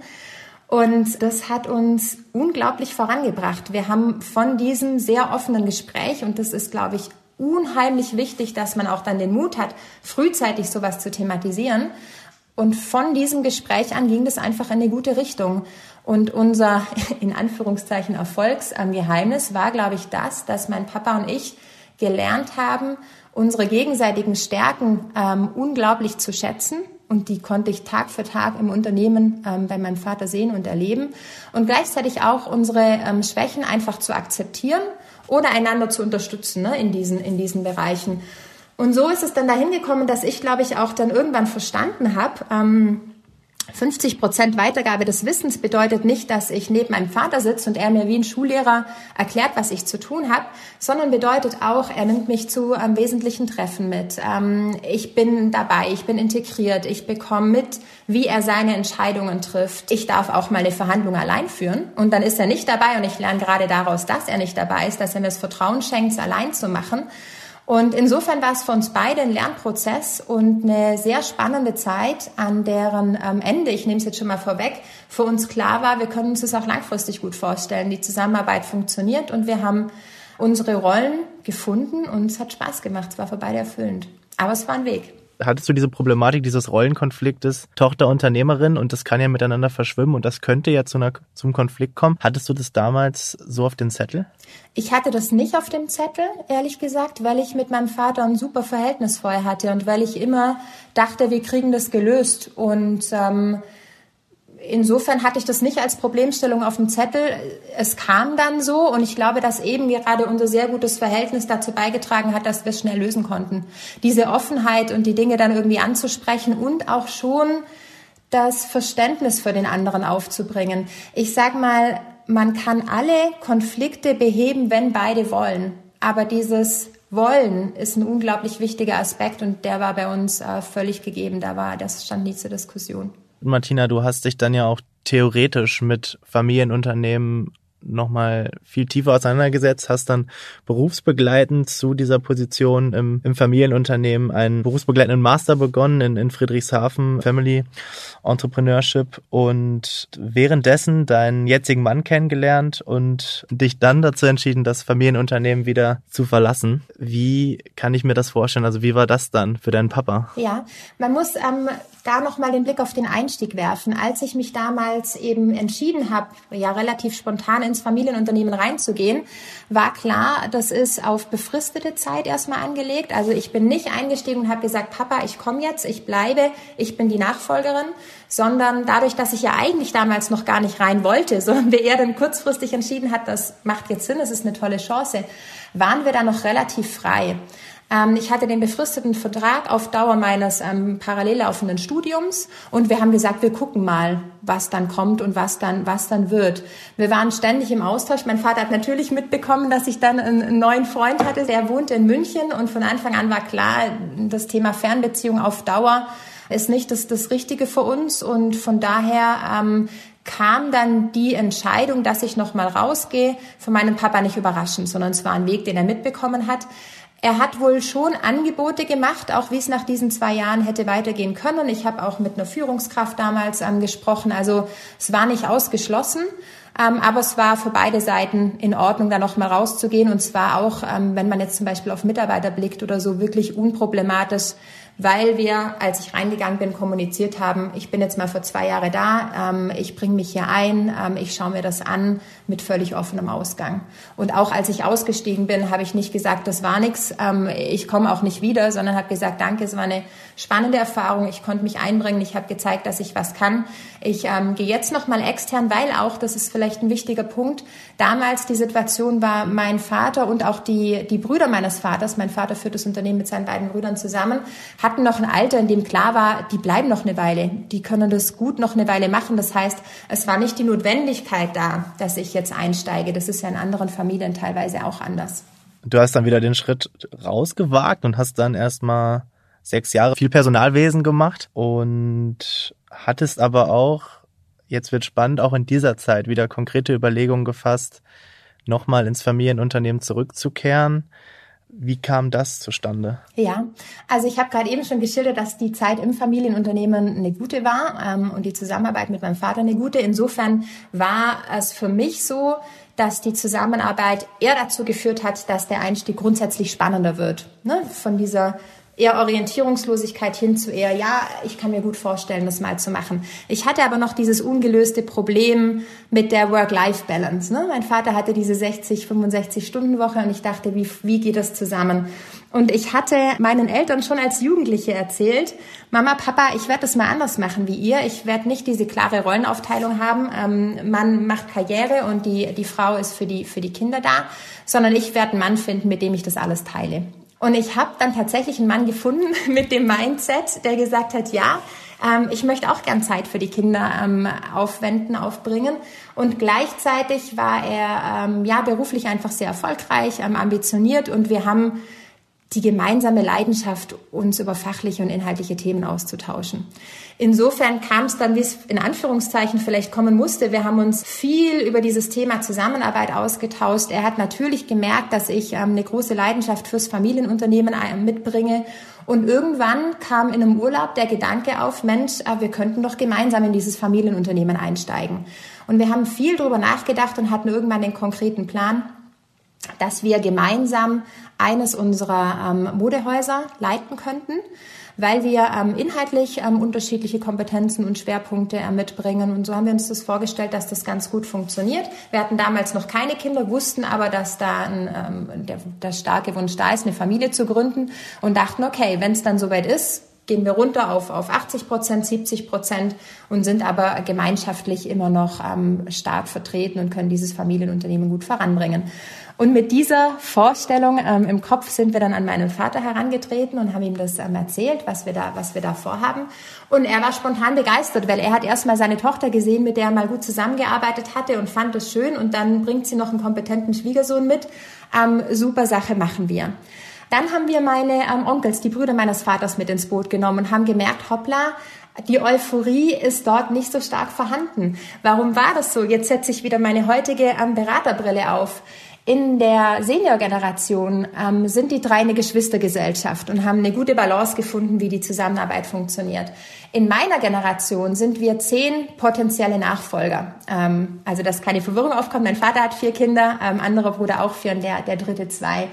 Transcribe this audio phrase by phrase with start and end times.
[0.67, 3.73] Und das hat uns unglaublich vorangebracht.
[3.73, 8.75] Wir haben von diesem sehr offenen Gespräch, und das ist, glaube ich, unheimlich wichtig, dass
[8.75, 11.91] man auch dann den Mut hat, frühzeitig sowas zu thematisieren.
[12.55, 15.63] Und von diesem Gespräch an ging das einfach in eine gute Richtung.
[16.03, 16.85] Und unser,
[17.19, 21.57] in Anführungszeichen, Erfolgsgeheimnis war, glaube ich, das, dass mein Papa und ich
[21.97, 22.97] gelernt haben,
[23.33, 26.77] unsere gegenseitigen Stärken ähm, unglaublich zu schätzen
[27.09, 30.67] und die konnte ich Tag für Tag im Unternehmen ähm, bei meinem Vater sehen und
[30.67, 31.13] erleben.
[31.51, 34.81] Und gleichzeitig auch unsere ähm, Schwächen einfach zu akzeptieren
[35.27, 38.21] oder einander zu unterstützen ne, in, diesen, in diesen Bereichen.
[38.77, 42.15] Und so ist es dann dahin gekommen, dass ich, glaube ich, auch dann irgendwann verstanden
[42.15, 43.12] habe, ähm,
[43.73, 47.89] 50 Prozent Weitergabe des Wissens bedeutet nicht, dass ich neben meinem Vater sitze und er
[47.89, 48.85] mir wie ein Schullehrer
[49.17, 50.45] erklärt, was ich zu tun habe,
[50.77, 54.17] sondern bedeutet auch, er nimmt mich zu ähm, wesentlichen Treffen mit.
[54.23, 59.91] Ähm, ich bin dabei, ich bin integriert, ich bekomme mit, wie er seine Entscheidungen trifft.
[59.91, 63.03] Ich darf auch mal eine Verhandlung allein führen und dann ist er nicht dabei und
[63.03, 66.11] ich lerne gerade daraus, dass er nicht dabei ist, dass er mir das Vertrauen schenkt,
[66.11, 67.07] es allein zu machen.
[67.65, 72.65] Und insofern war es für uns beide ein Lernprozess und eine sehr spannende Zeit, an
[72.65, 76.07] deren ähm, Ende, ich nehme es jetzt schon mal vorweg, für uns klar war, wir
[76.07, 77.89] können uns das auch langfristig gut vorstellen.
[77.89, 79.91] Die Zusammenarbeit funktioniert und wir haben
[80.37, 83.09] unsere Rollen gefunden und es hat Spaß gemacht.
[83.11, 84.09] Es war für beide erfüllend.
[84.35, 85.13] Aber es war ein Weg
[85.45, 90.25] hattest du diese Problematik dieses Rollenkonfliktes Tochter Unternehmerin und das kann ja miteinander verschwimmen und
[90.25, 92.17] das könnte ja zu einer, zum Konflikt kommen.
[92.19, 94.25] Hattest du das damals so auf den Zettel?
[94.73, 98.35] Ich hatte das nicht auf dem Zettel, ehrlich gesagt, weil ich mit meinem Vater ein
[98.35, 100.57] super Verhältnis vorher hatte und weil ich immer
[100.93, 103.61] dachte, wir kriegen das gelöst und ähm,
[104.69, 107.21] insofern hatte ich das nicht als Problemstellung auf dem Zettel.
[107.77, 111.71] Es kam dann so und ich glaube, dass eben gerade unser sehr gutes Verhältnis dazu
[111.71, 113.65] beigetragen hat, dass wir es schnell lösen konnten.
[114.03, 117.47] Diese Offenheit und die Dinge dann irgendwie anzusprechen und auch schon
[118.29, 120.87] das Verständnis für den anderen aufzubringen.
[121.13, 125.73] Ich sag mal, man kann alle Konflikte beheben, wenn beide wollen.
[125.99, 131.03] Aber dieses wollen ist ein unglaublich wichtiger Aspekt und der war bei uns äh, völlig
[131.03, 131.39] gegeben.
[131.41, 133.11] Da war, das stand nie zur Diskussion.
[133.43, 137.53] Martina, du hast dich dann ja auch theoretisch mit Familienunternehmen
[137.85, 140.29] nochmal viel tiefer auseinandergesetzt, hast dann
[140.65, 147.63] berufsbegleitend zu dieser Position im, im Familienunternehmen einen berufsbegleitenden Master begonnen in, in Friedrichshafen Family
[148.23, 156.01] Entrepreneurship und währenddessen deinen jetzigen Mann kennengelernt und dich dann dazu entschieden, das Familienunternehmen wieder
[156.09, 156.83] zu verlassen.
[156.97, 158.65] Wie kann ich mir das vorstellen?
[158.65, 160.31] Also wie war das dann für deinen Papa?
[160.35, 160.65] Ja,
[160.97, 161.69] man muss ähm,
[162.03, 163.93] da nochmal den Blick auf den Einstieg werfen.
[163.93, 169.23] Als ich mich damals eben entschieden habe, ja relativ spontan ins Familienunternehmen reinzugehen,
[169.69, 173.13] war klar, das ist auf befristete Zeit erstmal angelegt.
[173.13, 176.95] Also ich bin nicht eingestiegen und habe gesagt, Papa, ich komme jetzt, ich bleibe, ich
[176.95, 177.87] bin die Nachfolgerin,
[178.27, 181.97] sondern dadurch, dass ich ja eigentlich damals noch gar nicht rein wollte, sondern wir eher
[181.97, 185.23] dann kurzfristig entschieden hat, das macht jetzt Sinn, es ist eine tolle Chance,
[185.73, 187.35] waren wir da noch relativ frei.
[187.89, 192.99] Ähm, ich hatte den befristeten Vertrag auf Dauer meines ähm, parallel laufenden Studiums und wir
[192.99, 196.63] haben gesagt, wir gucken mal, was dann kommt und was dann, was dann wird.
[196.97, 198.25] Wir waren ständig im Austausch.
[198.25, 201.45] Mein Vater hat natürlich mitbekommen, dass ich dann einen neuen Freund hatte.
[201.45, 206.07] Der wohnte in München und von Anfang an war klar, das Thema Fernbeziehung auf Dauer
[206.49, 209.89] ist nicht das, das Richtige für uns und von daher ähm,
[210.23, 215.25] kam dann die Entscheidung, dass ich nochmal rausgehe, von meinem Papa nicht überraschend, sondern es
[215.25, 216.65] war ein Weg, den er mitbekommen hat.
[217.23, 221.35] Er hat wohl schon Angebote gemacht, auch wie es nach diesen zwei Jahren hätte weitergehen
[221.35, 221.69] können.
[221.69, 224.33] Ich habe auch mit einer Führungskraft damals ähm, gesprochen.
[224.33, 224.67] Also
[224.99, 226.23] es war nicht ausgeschlossen,
[226.77, 230.11] ähm, aber es war für beide Seiten in Ordnung, da noch mal rauszugehen.
[230.11, 233.55] Und zwar auch, ähm, wenn man jetzt zum Beispiel auf Mitarbeiter blickt oder so, wirklich
[233.55, 234.55] unproblematisch
[234.97, 238.91] weil wir, als ich reingegangen bin, kommuniziert haben, ich bin jetzt mal für zwei Jahre
[238.91, 242.95] da, ähm, ich bringe mich hier ein, ähm, ich schaue mir das an mit völlig
[242.95, 243.81] offenem Ausgang.
[244.17, 247.87] Und auch als ich ausgestiegen bin, habe ich nicht gesagt, das war nichts, ähm, ich
[247.87, 250.03] komme auch nicht wieder, sondern habe gesagt, danke, es war eine
[250.35, 253.65] spannende Erfahrung, ich konnte mich einbringen, ich habe gezeigt, dass ich was kann.
[253.99, 257.63] Ich ähm, gehe jetzt noch mal extern, weil auch, das ist vielleicht ein wichtiger Punkt,
[257.97, 262.55] damals die Situation war, mein Vater und auch die, die Brüder meines Vaters, mein Vater
[262.55, 264.41] führt das Unternehmen mit seinen beiden Brüdern zusammen,
[264.83, 268.09] hatten noch ein Alter, in dem klar war, die bleiben noch eine Weile, die können
[268.09, 269.37] das gut noch eine Weile machen.
[269.37, 273.13] Das heißt, es war nicht die Notwendigkeit da, dass ich jetzt einsteige.
[273.13, 275.45] Das ist ja in anderen Familien teilweise auch anders.
[275.85, 276.89] Du hast dann wieder den Schritt
[277.23, 279.23] rausgewagt und hast dann erstmal
[279.61, 284.03] sechs Jahre viel Personalwesen gemacht und hattest aber auch,
[284.67, 288.01] jetzt wird spannend, auch in dieser Zeit wieder konkrete Überlegungen gefasst,
[288.65, 291.09] nochmal ins Familienunternehmen zurückzukehren.
[291.75, 293.19] Wie kam das zustande?
[293.35, 293.65] Ja,
[294.07, 297.99] also ich habe gerade eben schon geschildert, dass die Zeit im Familienunternehmen eine gute war
[298.05, 299.97] ähm, und die Zusammenarbeit mit meinem Vater eine gute.
[299.97, 302.55] Insofern war es für mich so,
[302.95, 307.49] dass die Zusammenarbeit eher dazu geführt hat, dass der Einstieg grundsätzlich spannender wird.
[307.63, 307.81] Ne?
[307.91, 308.59] Von dieser
[308.95, 313.23] eher Orientierungslosigkeit hin zu eher, ja, ich kann mir gut vorstellen, das mal zu machen.
[313.47, 317.51] Ich hatte aber noch dieses ungelöste Problem mit der Work-Life-Balance.
[317.51, 317.65] Ne?
[317.67, 321.55] Mein Vater hatte diese 60, 65 Stunden Woche und ich dachte, wie, wie geht das
[321.55, 322.07] zusammen?
[322.51, 325.55] Und ich hatte meinen Eltern schon als Jugendliche erzählt,
[325.89, 328.01] Mama, Papa, ich werde das mal anders machen wie ihr.
[328.05, 330.29] Ich werde nicht diese klare Rollenaufteilung haben.
[330.35, 334.25] Ähm, Mann macht Karriere und die, die Frau ist für die, für die Kinder da,
[334.65, 337.03] sondern ich werde einen Mann finden, mit dem ich das alles teile.
[337.43, 341.59] Und ich habe dann tatsächlich einen Mann gefunden mit dem Mindset, der gesagt hat, ja,
[342.01, 345.75] ähm, ich möchte auch gern Zeit für die Kinder ähm, aufwenden, aufbringen.
[346.15, 351.81] Und gleichzeitig war er ähm, ja beruflich einfach sehr erfolgreich, ambitioniert und wir haben
[352.53, 356.65] die gemeinsame Leidenschaft, uns über fachliche und inhaltliche Themen auszutauschen.
[357.17, 360.51] Insofern kam es dann, wie es in Anführungszeichen vielleicht kommen musste.
[360.51, 363.91] Wir haben uns viel über dieses Thema Zusammenarbeit ausgetauscht.
[363.91, 368.65] Er hat natürlich gemerkt, dass ich ähm, eine große Leidenschaft fürs Familienunternehmen äh, mitbringe.
[369.05, 373.43] Und irgendwann kam in einem Urlaub der Gedanke auf, Mensch, äh, wir könnten doch gemeinsam
[373.43, 375.25] in dieses Familienunternehmen einsteigen.
[375.67, 378.83] Und wir haben viel darüber nachgedacht und hatten irgendwann den konkreten Plan,
[379.79, 381.03] dass wir gemeinsam
[381.37, 384.33] eines unserer ähm, Modehäuser leiten könnten,
[384.97, 389.31] weil wir ähm, inhaltlich ähm, unterschiedliche Kompetenzen und Schwerpunkte äh, mitbringen.
[389.31, 391.89] Und so haben wir uns das vorgestellt, dass das ganz gut funktioniert.
[392.11, 394.89] Wir hatten damals noch keine Kinder, wussten aber, dass da ein,
[395.33, 399.11] ähm, der, der starke Wunsch da ist, eine Familie zu gründen und dachten, okay, wenn
[399.11, 402.95] es dann soweit ist, gehen wir runter auf, auf 80 Prozent, 70 Prozent
[403.29, 408.83] und sind aber gemeinschaftlich immer noch ähm, stark vertreten und können dieses Familienunternehmen gut voranbringen.
[409.35, 413.73] Und mit dieser Vorstellung ähm, im Kopf sind wir dann an meinen Vater herangetreten und
[413.73, 416.27] haben ihm das ähm, erzählt, was wir da, was wir da vorhaben.
[416.69, 419.91] Und er war spontan begeistert, weil er hat erstmal seine Tochter gesehen, mit der er
[419.91, 422.15] mal gut zusammengearbeitet hatte und fand es schön.
[422.15, 424.47] Und dann bringt sie noch einen kompetenten Schwiegersohn mit.
[424.95, 426.53] Ähm, super Sache machen wir.
[427.13, 430.51] Dann haben wir meine ähm, Onkels, die Brüder meines Vaters mit ins Boot genommen und
[430.51, 431.53] haben gemerkt, hoppla,
[432.07, 434.79] die Euphorie ist dort nicht so stark vorhanden.
[435.03, 435.83] Warum war das so?
[435.83, 438.63] Jetzt setze ich wieder meine heutige ähm, Beraterbrille auf.
[439.05, 444.79] In der Senior-Generation ähm, sind die drei eine Geschwistergesellschaft und haben eine gute Balance gefunden,
[444.79, 446.31] wie die Zusammenarbeit funktioniert.
[446.71, 450.33] In meiner Generation sind wir zehn potenzielle Nachfolger.
[450.49, 452.23] Ähm, also, dass keine Verwirrung aufkommt.
[452.23, 455.67] Mein Vater hat vier Kinder, ähm, anderer Bruder auch vier und der, der dritte zwei.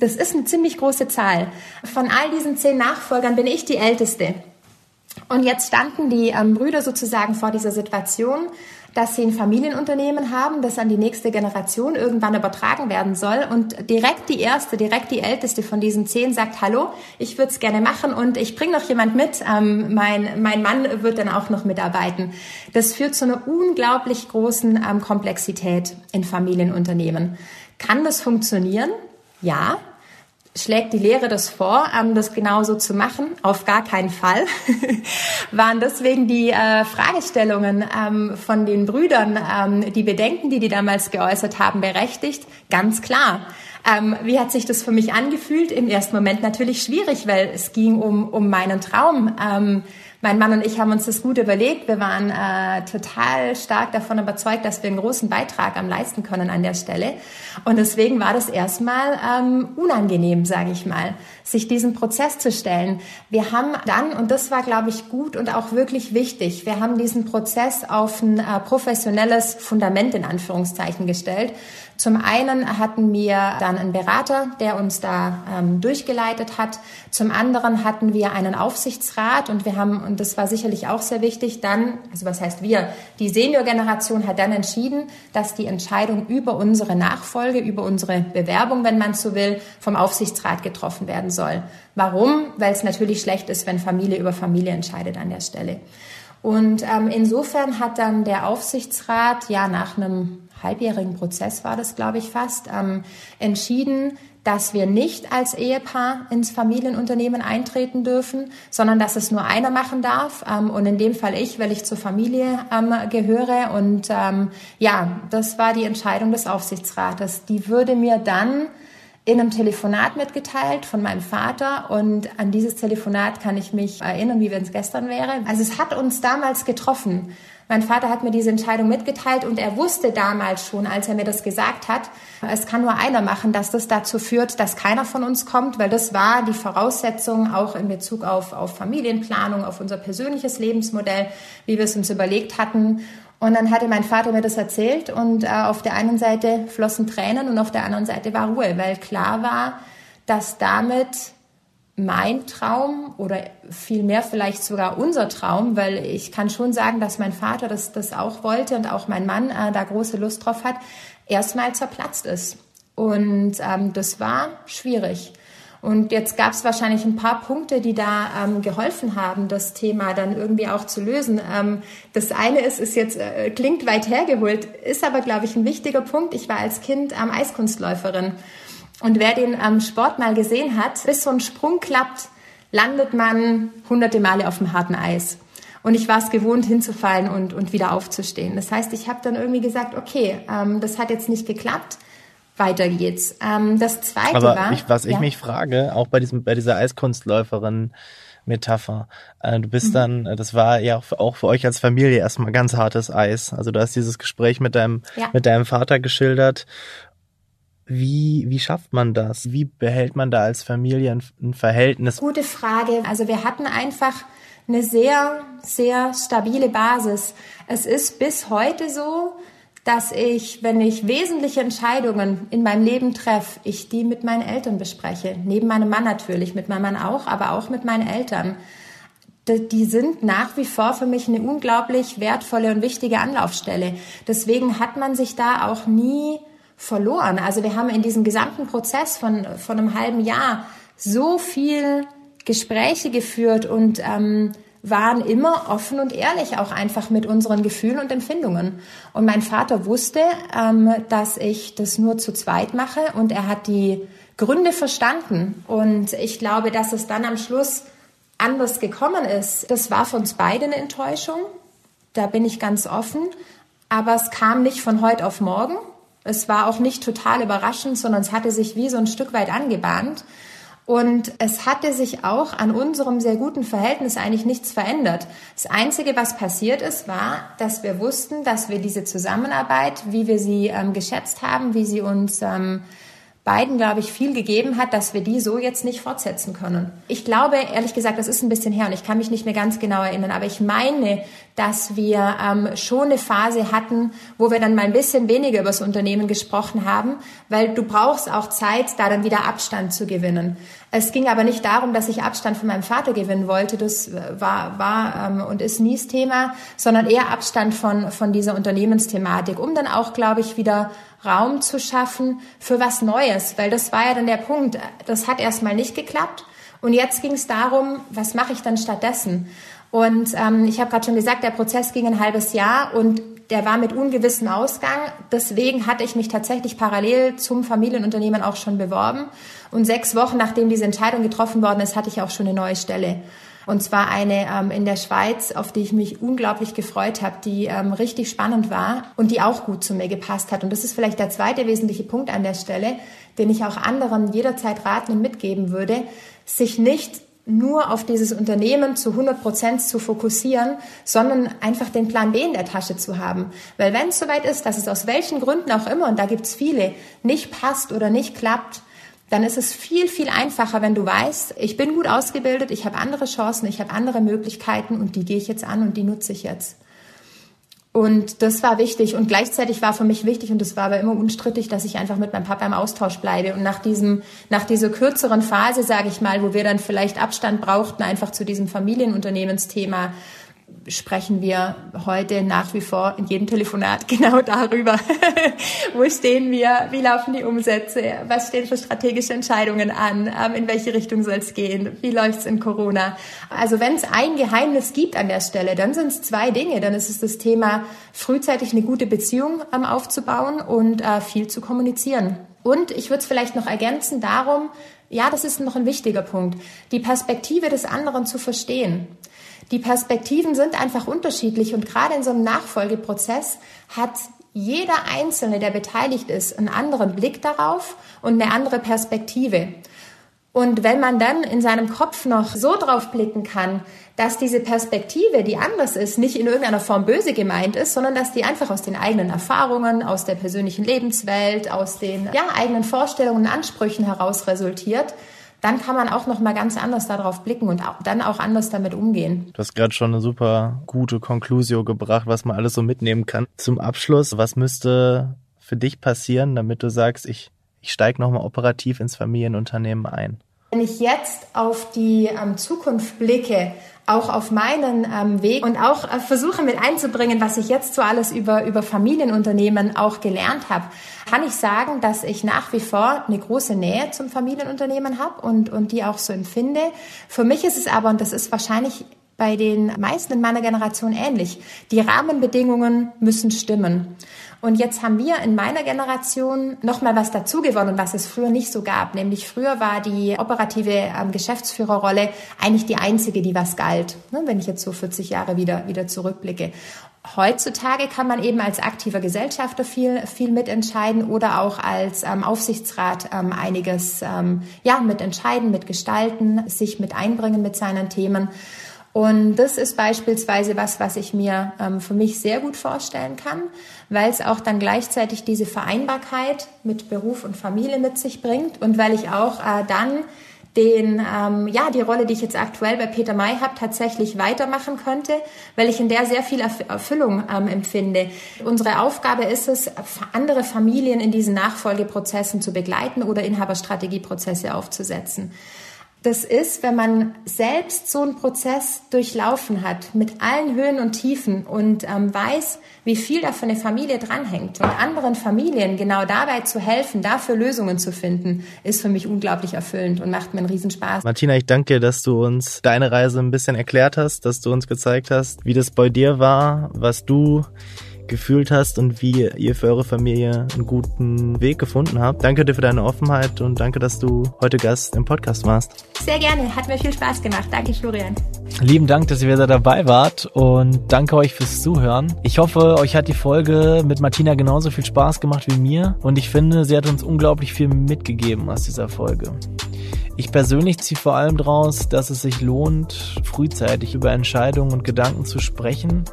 [0.00, 1.48] Das ist eine ziemlich große Zahl.
[1.84, 4.34] Von all diesen zehn Nachfolgern bin ich die Älteste.
[5.28, 8.48] Und jetzt standen die ähm, Brüder sozusagen vor dieser Situation,
[8.94, 13.46] dass sie ein Familienunternehmen haben, das an die nächste Generation irgendwann übertragen werden soll.
[13.50, 17.60] Und direkt die erste, direkt die älteste von diesen zehn sagt, hallo, ich würde es
[17.60, 19.42] gerne machen und ich bringe noch jemand mit.
[19.46, 22.32] Ähm, mein, mein Mann wird dann auch noch mitarbeiten.
[22.72, 27.36] Das führt zu einer unglaublich großen ähm, Komplexität in Familienunternehmen.
[27.78, 28.90] Kann das funktionieren?
[29.42, 29.78] Ja,
[30.62, 33.26] schlägt die Lehre das vor, ähm, das genauso zu machen?
[33.42, 34.44] Auf gar keinen Fall.
[35.50, 41.10] Waren deswegen die äh, Fragestellungen ähm, von den Brüdern, ähm, die Bedenken, die die damals
[41.10, 42.46] geäußert haben, berechtigt?
[42.70, 43.46] Ganz klar.
[43.90, 45.72] Ähm, wie hat sich das für mich angefühlt?
[45.72, 49.34] Im ersten Moment natürlich schwierig, weil es ging um, um meinen Traum.
[49.42, 49.82] Ähm,
[50.22, 51.88] mein Mann und ich haben uns das gut überlegt.
[51.88, 56.50] Wir waren äh, total stark davon überzeugt, dass wir einen großen Beitrag am leisten können
[56.50, 57.14] an der Stelle.
[57.64, 63.00] Und deswegen war das erstmal ähm, unangenehm, sage ich mal, sich diesen Prozess zu stellen.
[63.30, 66.98] Wir haben dann, und das war, glaube ich, gut und auch wirklich wichtig, wir haben
[66.98, 71.54] diesen Prozess auf ein äh, professionelles Fundament in Anführungszeichen gestellt.
[72.00, 76.78] Zum einen hatten wir dann einen Berater, der uns da ähm, durchgeleitet hat.
[77.10, 81.20] Zum anderen hatten wir einen Aufsichtsrat und wir haben, und das war sicherlich auch sehr
[81.20, 86.56] wichtig, dann, also was heißt wir, die Senior-Generation hat dann entschieden, dass die Entscheidung über
[86.56, 91.62] unsere Nachfolge, über unsere Bewerbung, wenn man so will, vom Aufsichtsrat getroffen werden soll.
[91.96, 92.46] Warum?
[92.56, 95.80] Weil es natürlich schlecht ist, wenn Familie über Familie entscheidet an der Stelle.
[96.40, 102.18] Und ähm, insofern hat dann der Aufsichtsrat ja nach einem halbjährigen Prozess war das, glaube
[102.18, 103.04] ich, fast, ähm,
[103.38, 109.70] entschieden, dass wir nicht als Ehepaar ins Familienunternehmen eintreten dürfen, sondern dass es nur einer
[109.70, 110.44] machen darf.
[110.50, 113.72] Ähm, und in dem Fall ich, weil ich zur Familie ähm, gehöre.
[113.74, 117.44] Und ähm, ja, das war die Entscheidung des Aufsichtsrates.
[117.44, 118.68] Die würde mir dann
[119.26, 124.40] in einem Telefonat mitgeteilt von meinem Vater und an dieses Telefonat kann ich mich erinnern,
[124.40, 125.44] wie wenn es gestern wäre.
[125.46, 127.36] Also es hat uns damals getroffen.
[127.70, 131.22] Mein Vater hat mir diese Entscheidung mitgeteilt und er wusste damals schon, als er mir
[131.22, 132.10] das gesagt hat,
[132.50, 135.88] es kann nur einer machen, dass das dazu führt, dass keiner von uns kommt, weil
[135.88, 141.28] das war die Voraussetzung auch in Bezug auf, auf Familienplanung, auf unser persönliches Lebensmodell,
[141.64, 143.04] wie wir es uns überlegt hatten.
[143.38, 147.06] Und dann hatte mein Vater mir das erzählt und äh, auf der einen Seite flossen
[147.06, 149.74] Tränen und auf der anderen Seite war Ruhe, weil klar war,
[150.26, 151.06] dass damit
[152.04, 157.32] mein Traum oder vielmehr vielleicht sogar unser Traum, weil ich kann schon sagen, dass mein
[157.32, 160.76] Vater das, das auch wollte und auch mein Mann äh, da große Lust drauf hat,
[161.26, 162.58] erstmal zerplatzt ist.
[162.94, 165.32] Und ähm, das war schwierig.
[165.82, 170.12] Und jetzt gab es wahrscheinlich ein paar Punkte, die da ähm, geholfen haben, das Thema
[170.12, 171.40] dann irgendwie auch zu lösen.
[171.52, 171.82] Ähm,
[172.12, 176.02] das eine ist, ist jetzt äh, klingt weit hergeholt, ist aber glaube ich ein wichtiger
[176.02, 176.34] Punkt.
[176.34, 178.32] Ich war als Kind ähm, Eiskunstläuferin
[179.00, 182.28] und wer den ähm, Sport mal gesehen hat, bis so ein Sprung klappt,
[182.72, 185.38] landet man hunderte Male auf dem harten Eis.
[185.82, 188.54] Und ich war es gewohnt, hinzufallen und, und wieder aufzustehen.
[188.54, 191.96] Das heißt, ich habe dann irgendwie gesagt, okay, ähm, das hat jetzt nicht geklappt,
[192.58, 193.36] weiter geht's.
[193.42, 194.72] Ähm, das Zweite Aber war...
[194.72, 197.92] Ich, was ich mich frage, auch bei, diesem, bei dieser Eiskunstläuferin,
[198.44, 199.08] Metapher.
[199.40, 199.92] Äh, du bist mhm.
[199.92, 203.10] dann, äh, das war ja auch für, auch für, euch als Familie erstmal ganz hartes
[203.10, 203.52] Eis.
[203.52, 205.28] Also du hast dieses Gespräch mit deinem, ja.
[205.32, 206.66] mit deinem Vater geschildert
[207.90, 209.50] wie, wie schafft man das?
[209.50, 212.18] Wie behält man da als Familie ein, Verhältnis?
[212.18, 213.02] Gute Frage.
[213.06, 214.14] Also wir hatten einfach
[214.68, 217.34] eine sehr, sehr stabile Basis.
[217.66, 219.32] Es ist bis heute so,
[219.84, 224.78] dass ich, wenn ich wesentliche Entscheidungen in meinem Leben treffe, ich die mit meinen Eltern
[224.78, 225.36] bespreche.
[225.44, 228.56] Neben meinem Mann natürlich, mit meinem Mann auch, aber auch mit meinen Eltern.
[229.48, 233.94] Die sind nach wie vor für mich eine unglaublich wertvolle und wichtige Anlaufstelle.
[234.28, 236.38] Deswegen hat man sich da auch nie
[236.80, 237.38] verloren.
[237.38, 240.64] Also wir haben in diesem gesamten Prozess von, von einem halben Jahr
[240.96, 242.06] so viel
[242.46, 248.10] Gespräche geführt und ähm, waren immer offen und ehrlich auch einfach mit unseren Gefühlen und
[248.10, 248.78] Empfindungen.
[249.12, 250.20] Und mein Vater wusste,
[250.58, 255.62] ähm, dass ich das nur zu zweit mache und er hat die Gründe verstanden.
[255.68, 257.82] Und ich glaube, dass es dann am Schluss
[258.38, 259.70] anders gekommen ist.
[259.70, 261.40] Das war für uns beide eine Enttäuschung.
[262.14, 263.20] Da bin ich ganz offen.
[263.90, 265.76] Aber es kam nicht von heute auf morgen.
[266.24, 269.52] Es war auch nicht total überraschend, sondern es hatte sich wie so ein Stück weit
[269.52, 270.24] angebahnt.
[270.86, 275.26] Und es hatte sich auch an unserem sehr guten Verhältnis eigentlich nichts verändert.
[275.54, 280.40] Das Einzige, was passiert ist, war, dass wir wussten, dass wir diese Zusammenarbeit, wie wir
[280.40, 282.82] sie ähm, geschätzt haben, wie sie uns ähm,
[283.50, 286.92] beiden, glaube ich, viel gegeben hat, dass wir die so jetzt nicht fortsetzen können.
[287.08, 289.54] Ich glaube, ehrlich gesagt, das ist ein bisschen her und ich kann mich nicht mehr
[289.54, 291.24] ganz genau erinnern, aber ich meine,
[291.56, 295.70] dass wir ähm, schon eine Phase hatten, wo wir dann mal ein bisschen weniger über
[295.70, 297.16] das Unternehmen gesprochen haben,
[297.48, 300.56] weil du brauchst auch Zeit, da dann wieder Abstand zu gewinnen.
[300.92, 304.78] Es ging aber nicht darum, dass ich Abstand von meinem Vater gewinnen wollte, das war,
[304.78, 309.74] war ähm, und ist nie das Thema, sondern eher Abstand von, von dieser Unternehmensthematik, um
[309.74, 310.92] dann auch, glaube ich, wieder
[311.24, 314.78] Raum zu schaffen für was Neues, weil das war ja dann der Punkt.
[315.06, 316.44] Das hat erstmal nicht geklappt
[316.80, 319.48] und jetzt ging es darum, was mache ich dann stattdessen?
[319.90, 323.64] Und ähm, ich habe gerade schon gesagt, der Prozess ging ein halbes Jahr und der
[323.64, 324.98] war mit ungewissem Ausgang.
[325.32, 329.24] Deswegen hatte ich mich tatsächlich parallel zum Familienunternehmen auch schon beworben.
[329.72, 332.76] Und sechs Wochen nachdem diese Entscheidung getroffen worden ist, hatte ich auch schon eine neue
[332.76, 333.20] Stelle.
[333.70, 337.66] Und zwar eine ähm, in der Schweiz, auf die ich mich unglaublich gefreut habe, die
[337.66, 340.64] ähm, richtig spannend war und die auch gut zu mir gepasst hat.
[340.64, 342.96] Und das ist vielleicht der zweite wesentliche Punkt an der Stelle,
[343.38, 346.02] den ich auch anderen jederzeit raten und mitgeben würde,
[346.44, 352.32] sich nicht nur auf dieses Unternehmen zu 100 Prozent zu fokussieren, sondern einfach den Plan
[352.32, 353.52] B in der Tasche zu haben.
[353.76, 356.44] Weil wenn es soweit ist, dass es aus welchen Gründen auch immer, und da gibt
[356.44, 358.82] es viele, nicht passt oder nicht klappt,
[359.30, 362.98] dann ist es viel, viel einfacher, wenn du weißt, ich bin gut ausgebildet, ich habe
[362.98, 366.32] andere Chancen, ich habe andere Möglichkeiten und die gehe ich jetzt an und die nutze
[366.32, 366.76] ich jetzt.
[367.92, 369.16] Und das war wichtig.
[369.16, 372.16] Und gleichzeitig war für mich wichtig, und das war aber immer unstrittig, dass ich einfach
[372.16, 373.52] mit meinem Papa im Austausch bleibe.
[373.54, 377.60] Und nach diesem, nach dieser kürzeren Phase, sage ich mal, wo wir dann vielleicht Abstand
[377.60, 380.12] brauchten, einfach zu diesem Familienunternehmensthema,
[380.88, 384.96] sprechen wir heute nach wie vor in jedem Telefonat genau darüber.
[385.94, 386.88] Wo stehen wir?
[386.90, 388.02] Wie laufen die Umsätze?
[388.26, 390.26] Was stehen für strategische Entscheidungen an?
[390.26, 391.96] Ähm, in welche Richtung soll es gehen?
[392.00, 393.16] Wie läuft es in Corona?
[393.48, 396.80] Also wenn es ein Geheimnis gibt an der Stelle, dann sind es zwei Dinge.
[396.80, 401.60] Dann ist es das Thema, frühzeitig eine gute Beziehung ähm, aufzubauen und äh, viel zu
[401.60, 402.38] kommunizieren.
[402.62, 404.70] Und ich würde es vielleicht noch ergänzen darum,
[405.08, 406.60] ja, das ist noch ein wichtiger Punkt,
[406.92, 409.08] die Perspektive des anderen zu verstehen.
[409.70, 414.14] Die Perspektiven sind einfach unterschiedlich und gerade in so einem Nachfolgeprozess hat
[414.52, 419.68] jeder Einzelne, der beteiligt ist, einen anderen Blick darauf und eine andere Perspektive.
[420.52, 423.82] Und wenn man dann in seinem Kopf noch so drauf blicken kann,
[424.16, 428.32] dass diese Perspektive, die anders ist, nicht in irgendeiner Form böse gemeint ist, sondern dass
[428.32, 433.46] die einfach aus den eigenen Erfahrungen, aus der persönlichen Lebenswelt, aus den ja, eigenen Vorstellungen
[433.46, 435.14] und Ansprüchen heraus resultiert,
[435.60, 438.70] dann kann man auch noch mal ganz anders darauf blicken und auch, dann auch anders
[438.70, 439.50] damit umgehen.
[439.52, 443.46] Du hast gerade schon eine super gute Konklusio gebracht, was man alles so mitnehmen kann.
[443.56, 449.00] Zum Abschluss, was müsste für dich passieren, damit du sagst, ich, ich steige nochmal operativ
[449.00, 450.40] ins Familienunternehmen ein?
[450.70, 453.72] Wenn ich jetzt auf die ähm, Zukunft blicke,
[454.06, 458.02] auch auf meinen ähm, Weg und auch äh, versuche mit einzubringen, was ich jetzt so
[458.02, 460.86] alles über, über Familienunternehmen auch gelernt habe,
[461.30, 465.70] kann ich sagen, dass ich nach wie vor eine große Nähe zum Familienunternehmen habe und,
[465.70, 466.80] und die auch so empfinde.
[467.28, 469.04] Für mich ist es aber, und das ist wahrscheinlich
[469.36, 474.16] bei den meisten in meiner Generation ähnlich, die Rahmenbedingungen müssen stimmen.
[474.60, 478.70] Und jetzt haben wir in meiner Generation nochmal was dazu gewonnen, was es früher nicht
[478.70, 479.14] so gab.
[479.14, 482.28] Nämlich früher war die operative ähm, Geschäftsführerrolle
[482.60, 484.16] eigentlich die einzige, die was galt.
[484.32, 486.72] Ne, wenn ich jetzt so 40 Jahre wieder, wieder zurückblicke.
[487.36, 493.28] Heutzutage kann man eben als aktiver Gesellschafter viel, viel mitentscheiden oder auch als ähm, Aufsichtsrat
[493.32, 498.48] ähm, einiges ähm, ja, mitentscheiden, mitgestalten, sich mit einbringen mit seinen Themen.
[499.12, 503.62] Und das ist beispielsweise was, was ich mir ähm, für mich sehr gut vorstellen kann,
[504.08, 508.98] weil es auch dann gleichzeitig diese Vereinbarkeit mit Beruf und Familie mit sich bringt und
[508.98, 510.24] weil ich auch äh, dann
[510.76, 514.98] den, ähm, ja, die Rolle, die ich jetzt aktuell bei Peter May habe, tatsächlich weitermachen
[515.02, 515.32] könnte,
[515.74, 518.30] weil ich in der sehr viel Erfüllung ähm, empfinde.
[518.64, 519.90] Unsere Aufgabe ist es,
[520.32, 525.50] andere Familien in diesen Nachfolgeprozessen zu begleiten oder Inhaberstrategieprozesse aufzusetzen.
[526.22, 531.64] Das ist, wenn man selbst so einen Prozess durchlaufen hat, mit allen Höhen und Tiefen
[531.64, 536.60] und ähm, weiß, wie viel da für eine Familie dranhängt und anderen Familien genau dabei
[536.60, 540.68] zu helfen, dafür Lösungen zu finden, ist für mich unglaublich erfüllend und macht mir einen
[540.68, 541.24] Riesenspaß.
[541.24, 544.74] Martina, ich danke dir, dass du uns deine Reise ein bisschen erklärt hast, dass du
[544.74, 547.64] uns gezeigt hast, wie das bei dir war, was du
[548.30, 552.42] gefühlt hast und wie ihr für eure Familie einen guten Weg gefunden habt.
[552.42, 556.06] Danke dir für deine Offenheit und danke, dass du heute Gast im Podcast warst.
[556.24, 557.68] Sehr gerne, hat mir viel Spaß gemacht.
[557.70, 558.34] Danke, Florian.
[558.80, 562.32] Lieben Dank, dass ihr wieder dabei wart und danke euch fürs Zuhören.
[562.42, 566.38] Ich hoffe, euch hat die Folge mit Martina genauso viel Spaß gemacht wie mir und
[566.38, 569.52] ich finde, sie hat uns unglaublich viel mitgegeben aus dieser Folge.
[570.40, 575.44] Ich persönlich ziehe vor allem daraus, dass es sich lohnt, frühzeitig über Entscheidungen und Gedanken
[575.44, 576.24] zu sprechen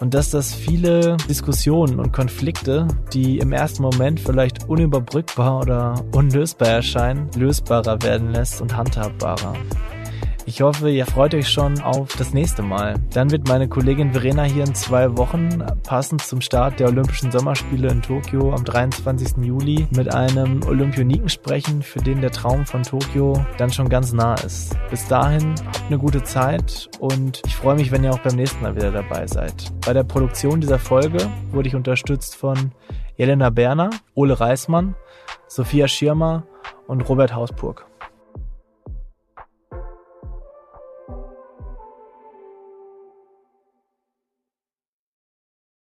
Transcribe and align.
und 0.00 0.14
dass 0.14 0.30
das 0.30 0.52
viele 0.52 1.16
Diskussionen 1.28 2.00
und 2.00 2.12
Konflikte, 2.12 2.88
die 3.12 3.38
im 3.38 3.52
ersten 3.52 3.84
Moment 3.84 4.18
vielleicht 4.18 4.68
unüberbrückbar 4.68 5.60
oder 5.60 5.94
unlösbar 6.10 6.70
erscheinen, 6.70 7.30
lösbarer 7.36 8.02
werden 8.02 8.32
lässt 8.32 8.60
und 8.60 8.76
handhabbarer. 8.76 9.54
Ich 10.44 10.60
hoffe, 10.60 10.90
ihr 10.90 11.06
freut 11.06 11.34
euch 11.36 11.48
schon 11.48 11.80
auf 11.82 12.16
das 12.16 12.34
nächste 12.34 12.62
Mal. 12.62 12.96
Dann 13.14 13.30
wird 13.30 13.46
meine 13.46 13.68
Kollegin 13.68 14.12
Verena 14.12 14.42
hier 14.42 14.64
in 14.64 14.74
zwei 14.74 15.16
Wochen, 15.16 15.64
passend 15.84 16.20
zum 16.20 16.40
Start 16.40 16.80
der 16.80 16.88
Olympischen 16.88 17.30
Sommerspiele 17.30 17.88
in 17.88 18.02
Tokio 18.02 18.52
am 18.52 18.64
23. 18.64 19.36
Juli, 19.44 19.86
mit 19.94 20.12
einem 20.12 20.60
Olympioniken 20.66 21.28
sprechen, 21.28 21.80
für 21.82 22.00
den 22.00 22.20
der 22.20 22.32
Traum 22.32 22.66
von 22.66 22.82
Tokio 22.82 23.46
dann 23.56 23.72
schon 23.72 23.88
ganz 23.88 24.12
nah 24.12 24.34
ist. 24.34 24.76
Bis 24.90 25.06
dahin, 25.06 25.54
habt 25.64 25.84
eine 25.86 25.98
gute 25.98 26.24
Zeit 26.24 26.90
und 26.98 27.40
ich 27.46 27.54
freue 27.54 27.76
mich, 27.76 27.92
wenn 27.92 28.02
ihr 28.02 28.12
auch 28.12 28.18
beim 28.18 28.34
nächsten 28.34 28.62
Mal 28.62 28.74
wieder 28.74 28.90
dabei 28.90 29.28
seid. 29.28 29.72
Bei 29.86 29.92
der 29.92 30.04
Produktion 30.04 30.60
dieser 30.60 30.80
Folge 30.80 31.18
wurde 31.52 31.68
ich 31.68 31.76
unterstützt 31.76 32.34
von 32.34 32.72
Jelena 33.16 33.50
Berner, 33.50 33.90
Ole 34.14 34.40
Reismann, 34.40 34.96
Sophia 35.46 35.86
Schirmer 35.86 36.42
und 36.88 37.08
Robert 37.08 37.32
Hausburg. 37.32 37.86